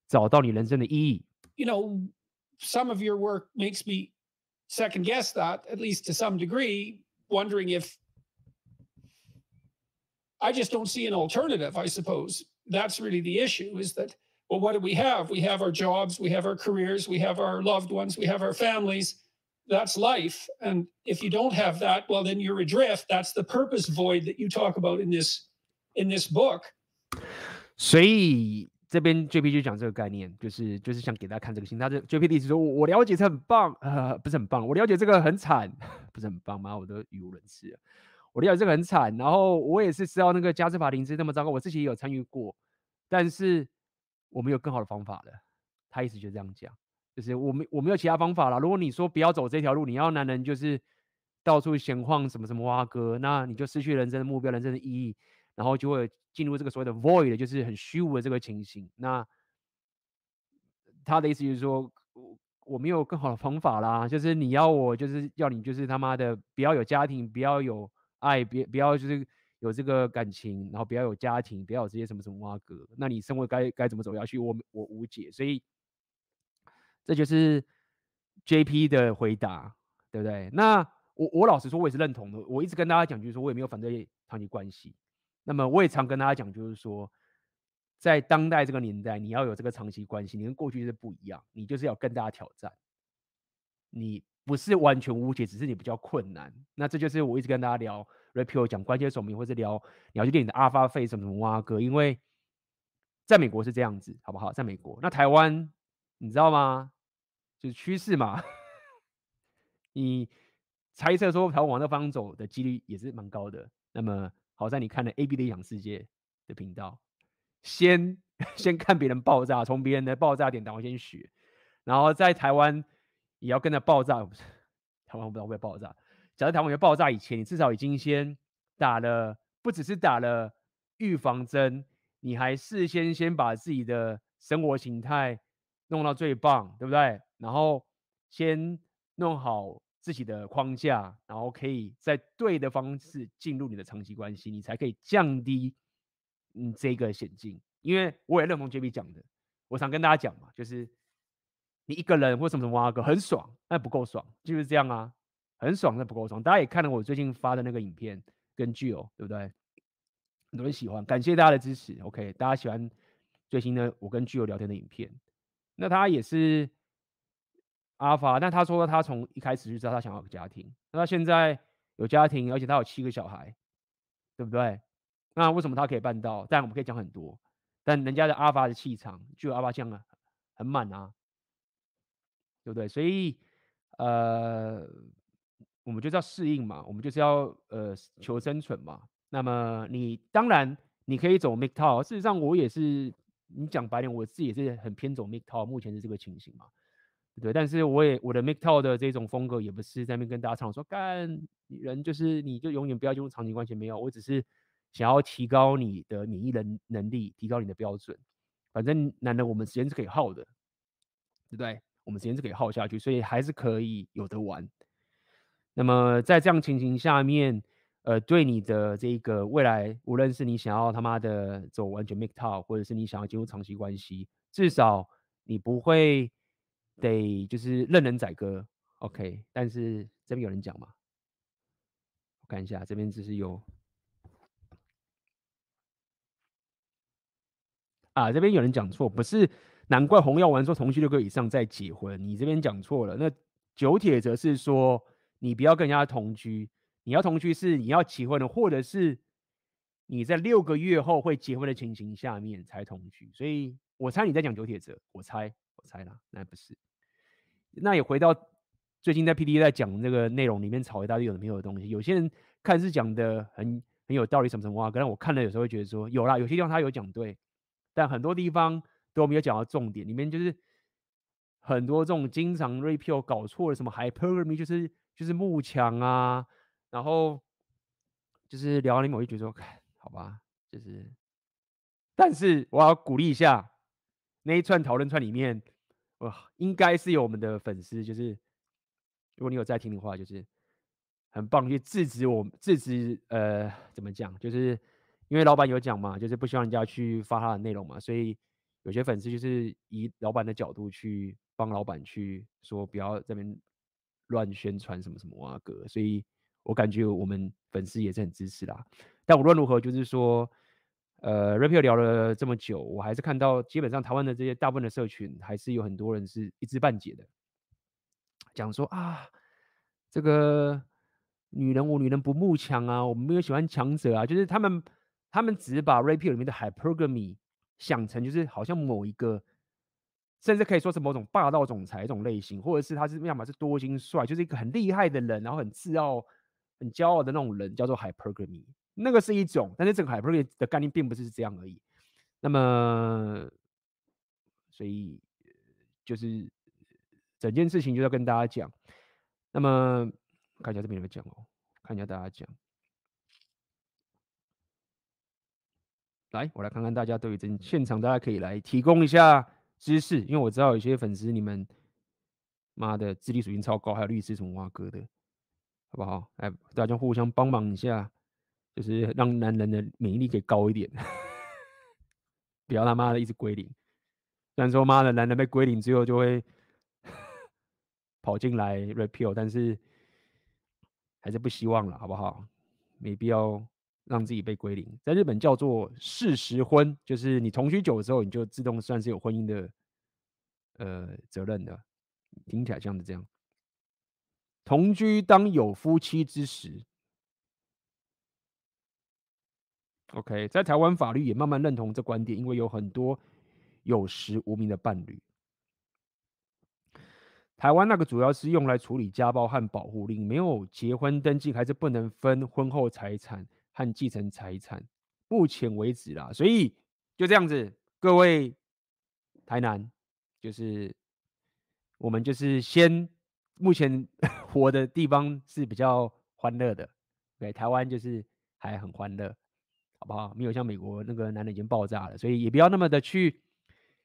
[0.07, 1.23] 找到你人生的意义。
[1.55, 2.07] You know,
[2.59, 4.11] some of your work makes me
[4.67, 6.99] second guess that, at least to some degree,
[7.29, 7.97] wondering if
[10.39, 12.43] I just don't see an alternative, I suppose.
[12.69, 14.15] That's really the issue is that,
[14.49, 15.29] well, what do we have?
[15.29, 18.41] We have our jobs, we have our careers, we have our loved ones, we have
[18.41, 19.15] our families
[19.72, 20.46] That's life.
[20.60, 23.06] And if you don't have that, well, then you're adrift.
[23.08, 25.48] That's the purpose void that you talk about in this
[25.94, 26.62] in this book.
[27.76, 31.78] 所以这边 JP 就讲这个概念，就是就是想给大家看这个心。
[31.78, 34.66] 他这 JP 的意思说，我了解这很棒，呃，不是很棒。
[34.66, 35.72] 我了解这个很惨，
[36.12, 36.76] 不是很棒吗？
[36.76, 37.78] 我都语无伦次。
[38.32, 42.54] 我了解这个很惨，然后我也是知道那个加斯法庭是那么糟糕，我自己也有参与过，
[43.08, 43.66] 但是
[44.30, 45.32] 我们有更好的方法了。
[45.90, 46.72] 他意思就这样讲。
[47.14, 48.58] 就是我没我没有其他方法了。
[48.58, 50.80] 如果你说不要走这条路，你要男人就是
[51.44, 55.14] 到处闲晃什么什么挖哥，那你就失去人生的目标、人生的意义，
[55.54, 58.88] 然后就会进入这个所谓的 void，就是很虚无的这个情形。
[58.96, 59.26] 那
[61.04, 64.08] 他的意思就是说，我我没有更好的方法啦。
[64.08, 67.90] 就是你要我，就是要你，就是他妈的不要有家庭，不要有
[68.20, 69.26] 爱，别不要就是
[69.58, 72.88] 有这个感情，然后不要有家庭，不要有这些什么什么挖哥。
[72.96, 74.38] 那你生活该该怎么走下去？
[74.38, 75.62] 我我无解，所以。
[77.06, 77.62] 这就是
[78.46, 79.74] JP 的回答，
[80.10, 80.50] 对不对？
[80.52, 80.78] 那
[81.14, 82.38] 我我老实说，我也是认同的。
[82.40, 84.94] 我一直跟大家讲，就是说我也没有反对长期关系。
[85.44, 87.10] 那么我也常跟大家讲，就是说，
[87.98, 91.42] 在当代这个年代，你要有这个长期关系，你跟过去是不一样。
[91.52, 92.72] 你就是要跟大家挑战。
[93.90, 96.52] 你不是完全无解，只是你比较困难。
[96.74, 102.18] 那这就是我一直跟大家聊 Repeal 讲关系说明，或是聊你要去练你的 Alpha Face 什么什么挖哥，因为
[103.26, 104.52] 在美国是这样子，好不好？
[104.52, 105.70] 在美国，那台湾。
[106.22, 106.92] 你知道吗？
[107.58, 108.40] 就是趋势嘛。
[109.92, 110.28] 你
[110.94, 113.68] 猜测说，台湾往那方走的几率也是蛮高的。
[113.90, 116.06] 那么好在你看了 AB 的养世界
[116.46, 116.96] 的频道，
[117.64, 118.16] 先
[118.54, 121.28] 先看别人爆炸，从别人的爆炸点，然后先学，
[121.82, 122.84] 然后在台湾
[123.40, 124.24] 也要跟着爆炸。
[125.06, 125.92] 台湾不知道会不会爆炸。
[126.36, 128.38] 假如台湾要爆炸以前，你至少已经先
[128.78, 130.54] 打了，不只是打了
[130.98, 131.84] 预防针，
[132.20, 135.40] 你还事先先把自己的生活形态。
[135.92, 137.20] 弄到最棒，对不对？
[137.36, 137.86] 然后
[138.30, 138.78] 先
[139.16, 145.74] 弄好自己的框架，然后可以在对的方式进入你的长期关系，你才可以降低
[146.54, 147.60] 嗯这个险境。
[147.82, 149.22] 因为我也认同 JB 讲的，
[149.68, 150.88] 我常跟大家讲嘛，就是
[151.84, 155.12] 你一个人或什么什么挖个很爽，那不够爽，就是这样啊，
[155.58, 156.42] 很爽那不够爽。
[156.42, 158.22] 大家也看了我最近发的那个影片
[158.56, 159.52] 跟剧哦，对不对？
[160.50, 161.98] 很多人喜欢，感谢大家的支持。
[162.02, 162.90] OK，大家喜欢
[163.50, 165.12] 最新的我跟剧友聊天的影片。
[165.74, 166.68] 那他也是
[167.96, 171.58] 阿法，那他说他从一开始就知道他想要个家庭，那他现在
[171.96, 173.54] 有家庭，而且他有七个小孩，
[174.36, 174.80] 对不对？
[175.34, 176.46] 那为什么他可以办到？
[176.48, 177.38] 但我们可以讲很多，
[177.84, 180.04] 但人家的阿法的气场就阿法这样啊，
[180.54, 181.12] 很满啊，
[182.62, 182.86] 对不对？
[182.86, 183.38] 所以
[183.98, 184.86] 呃，
[185.84, 189.02] 我们就是要适应嘛，我们就是要呃求生存嘛。
[189.30, 190.76] 那么你当然
[191.06, 193.12] 你可以走 MGTOW，事实上我也是。
[193.54, 196.66] 你讲白点，我自己也是很偏走 MGTOW，目前是这个情形嘛，
[197.36, 204.44] 对，对，但是我也我的 MGTOW 的这种风格也不是在那边跟大家唱说干人就是你就永远不要进入长期关系，没有，我只是
[204.92, 208.18] 想要提高你的免疫能能力，提高你的标准。
[208.72, 210.42] 反正男人我们时间是可以耗的，
[211.50, 211.80] 对不对？
[212.04, 214.68] 我们时间是可以耗下去，所以还是可以有得玩。
[215.74, 217.62] 那么在这样情形下面。
[218.02, 225.08] 呃，对你的这个未来，无论是你想要他妈的走完全 make town 或者是你想要进入长期关系，至少
[225.44, 226.28] 你不会
[227.00, 228.66] 得就是任人宰割
[228.98, 229.44] ，OK？
[229.52, 230.88] 但是这边有人讲吗？
[232.40, 233.62] 我看一下，这边只是有
[238.14, 239.48] 啊，这边有人讲错，不是，
[239.86, 243.16] 难怪洪耀文说同居六个以上再结婚，你这边讲错了。
[243.16, 243.30] 那
[243.76, 245.00] 九铁则是说
[245.38, 246.68] 你不要跟人家同居。
[247.04, 249.18] 你要同居是你要结婚的，或者是
[250.06, 253.30] 你在六个月后会结婚的情形下面才同居。
[253.32, 256.76] 所以我猜你在讲九铁则，我猜我猜啦，那不是。
[257.72, 258.34] 那也回到
[259.00, 261.88] 最近在 PTT 在讲那个内容里面吵一大堆有没有的东西。
[261.88, 262.30] 有些人
[262.62, 267.36] 看是讲的很很有道理什么什么话，但我看了有时候会觉得说有啦，有些地方他有讲对，
[267.94, 268.82] 但很多地方
[269.14, 270.54] 都没有讲到重点，里面就是
[271.60, 276.46] 很多这种经常 repeal 搞错了，什么 hypergamy 就是就是慕强啊，
[276.92, 277.42] 然后
[278.46, 279.52] 就是聊完里面我就觉得说，
[279.96, 280.40] 好吧，
[280.70, 281.10] 就是，
[282.14, 283.68] 但是我要鼓励一下
[284.44, 285.60] 那一串讨论串里面，
[286.18, 288.38] 哇，应该是有我们的粉丝，就是
[289.34, 290.46] 如果你有在听的话，就是。
[291.34, 294.38] 很棒，去制止我制止呃，怎么讲？
[294.38, 294.78] 就是
[295.28, 298.36] 因为老板有讲嘛，就是不希望人家去发他的内容嘛，所以
[298.82, 303.58] 有些粉丝就是以老板的角度去帮老板去说，不要这边
[304.26, 305.88] 乱宣传什么什么啊哥。
[305.88, 306.22] 所以
[306.62, 308.84] 我感觉我们粉丝也是很支持啦。
[309.24, 310.50] 但无论如何，就是说，
[311.16, 317.24] 呃，Repeal 聊了这么久，我还是看到基本上台湾的这些大部分的社群，还是有很多人是一知半解的，
[318.54, 319.28] 讲说啊，
[320.10, 320.82] 这个。
[321.54, 324.82] 女人无女人不慕强啊，我们没有喜欢强者啊，就是他们，
[325.30, 327.36] 他们只是把 Repeal 里面的 Hypergamy
[327.78, 329.42] 想成就是好像某一个，
[330.40, 336.24] 甚至可以说是某种霸道总裁一种类型，或者是他是要么是多金帅，就是一个很厉害的人，然后很自傲、
[336.82, 341.80] 很骄傲的那种人，叫做 Hypergamy，那个是一种，但是这个 Hypergamy 的概念并不是这样而已。
[342.40, 343.48] 那么，
[344.70, 345.20] 所以
[346.04, 346.50] 就是
[347.38, 348.72] 整件事情就要跟大家讲，
[349.52, 350.10] 那么。
[350.62, 351.44] 看一下这边有没有讲哦，
[351.82, 352.48] 看一下大家讲。
[356.30, 359.44] 来，我来看看大家对于这现场，大家可以来提供一下
[359.80, 361.66] 知识，因为我知道有些粉丝你们
[362.74, 365.04] 妈的智力水平超高，还有律师什么挖哥的，
[365.92, 366.28] 好不好？
[366.36, 368.10] 哎，大家互相帮忙一下，
[368.74, 370.90] 就是让男人的免疫力给高一点，
[372.66, 373.64] 不要他妈的一直归零。
[374.56, 376.44] 虽然说妈的男人被归零之后就会
[378.20, 379.78] 跑进来 repeal，但是。
[381.24, 382.44] 还是不希望了，好不好？
[382.98, 383.64] 没必要
[384.06, 384.98] 让自己被归零。
[385.04, 389.70] 在日本叫做事实婚，就是你同居久之后，你就自动算是有婚姻的
[390.78, 391.80] 呃责任的。
[392.46, 393.24] 听起来像是这样。
[394.64, 396.84] 同居当有夫妻之实。
[400.12, 403.18] OK，在台湾法律也慢慢认同这观点，因为有很多
[403.82, 405.18] 有实无名的伴侣。
[407.56, 414.84] 台湾那个主要是用来处理家暴和保护令，没有结婚登记还是不能分婚后财产和继承财产，
[415.28, 416.32] 目前为止啦。
[416.32, 416.74] 所以
[417.16, 418.54] 就这样子，各位
[419.46, 419.90] 台南，
[420.40, 420.94] 就是
[421.98, 423.08] 我们就是先
[423.62, 424.06] 目前
[424.50, 426.88] 活的地方是比较欢乐的，
[427.38, 428.24] 对，台湾就是
[428.56, 429.34] 还很欢乐，
[429.98, 430.34] 好不好？
[430.34, 433.40] 没有像美国那个男的已经爆炸了，所以也不要那么的去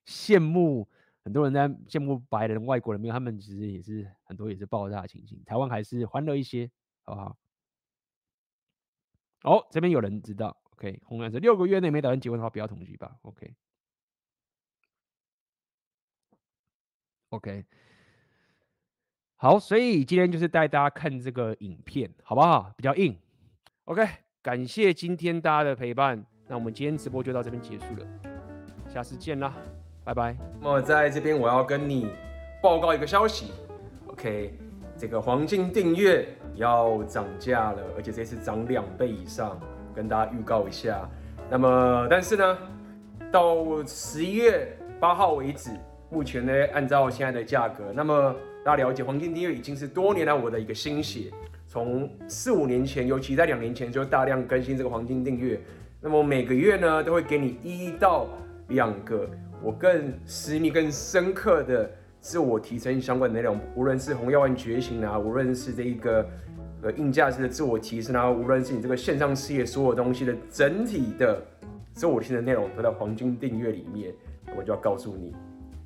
[0.05, 0.87] 羡慕。
[1.23, 5.43] 很多人在羡慕白人、外国人，没有他们其实也是很多也是爆炸的情形。
[5.43, 6.71] 台湾还是欢乐一些，
[7.03, 7.37] 好不好？
[9.43, 13.53] 哦，这边有人知道，OK，红蓝色六个月内没打算结婚的话，不要同居吧、OK
[17.29, 17.65] OK、
[19.39, 22.71] 好，所以今天就是带大家看这个影片，好不好？
[22.75, 23.15] 比较硬
[23.85, 24.03] ，OK，
[24.41, 28.07] 感谢今天大家的陪伴，那我们今天直播就到这边结束了，
[28.91, 29.53] 下次见啦。
[30.03, 30.35] 拜拜。
[30.59, 32.09] 那么在这边，我要跟你
[32.63, 33.51] 报告一个消息。
[34.07, 34.57] OK，
[34.97, 39.59] 这个黄金订阅要涨价了，而且这次涨两倍以上，
[39.93, 41.07] 跟大家预告一下。
[41.47, 42.57] 那么，但是呢，
[43.31, 45.69] 到十一月八号为止，
[46.09, 48.35] 目前呢，按照现在的价格，那么
[48.67, 51.31] 大家了解，黄金订阅已经是多年来我的一个心血。
[51.69, 55.57] 从四五年前，尤其在两年前就大量更新这个黄金订阅。
[56.01, 58.27] 那么每个月呢，都会给你一到
[58.67, 59.25] 两个。
[59.63, 61.89] 我更私密、更深刻的
[62.19, 66.29] 自我提升相关的内容，无论是红药丸觉醒啊，无论是这一个
[66.81, 71.41] 呃硬价值的自我提升啊，无论是你这个线上事业所有东西的整体的
[71.93, 74.13] 自我提升的内容，都在黄金订阅里面。
[74.57, 75.33] 我就要告诉你，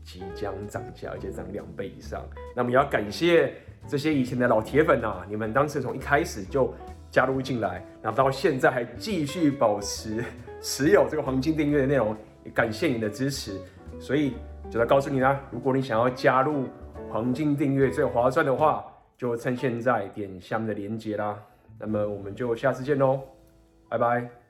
[0.03, 2.21] 即将涨价，而且涨两倍以上。
[2.55, 3.53] 那么也要感谢
[3.87, 6.73] 这些以前的老铁粉啊，你们当时从一开始就
[7.09, 10.23] 加入进来，然后到现在还继续保持
[10.61, 12.15] 持有这个黄金订阅的内容。
[12.43, 13.55] 也感谢你的支持，
[13.99, 14.33] 所以
[14.67, 16.65] 就来告诉你啦，如果你想要加入
[17.07, 18.83] 黄金订阅最划算的话，
[19.15, 21.37] 就趁现在点下面的链接啦。
[21.77, 23.19] 那么我们就下次见喽，
[23.87, 24.40] 拜拜。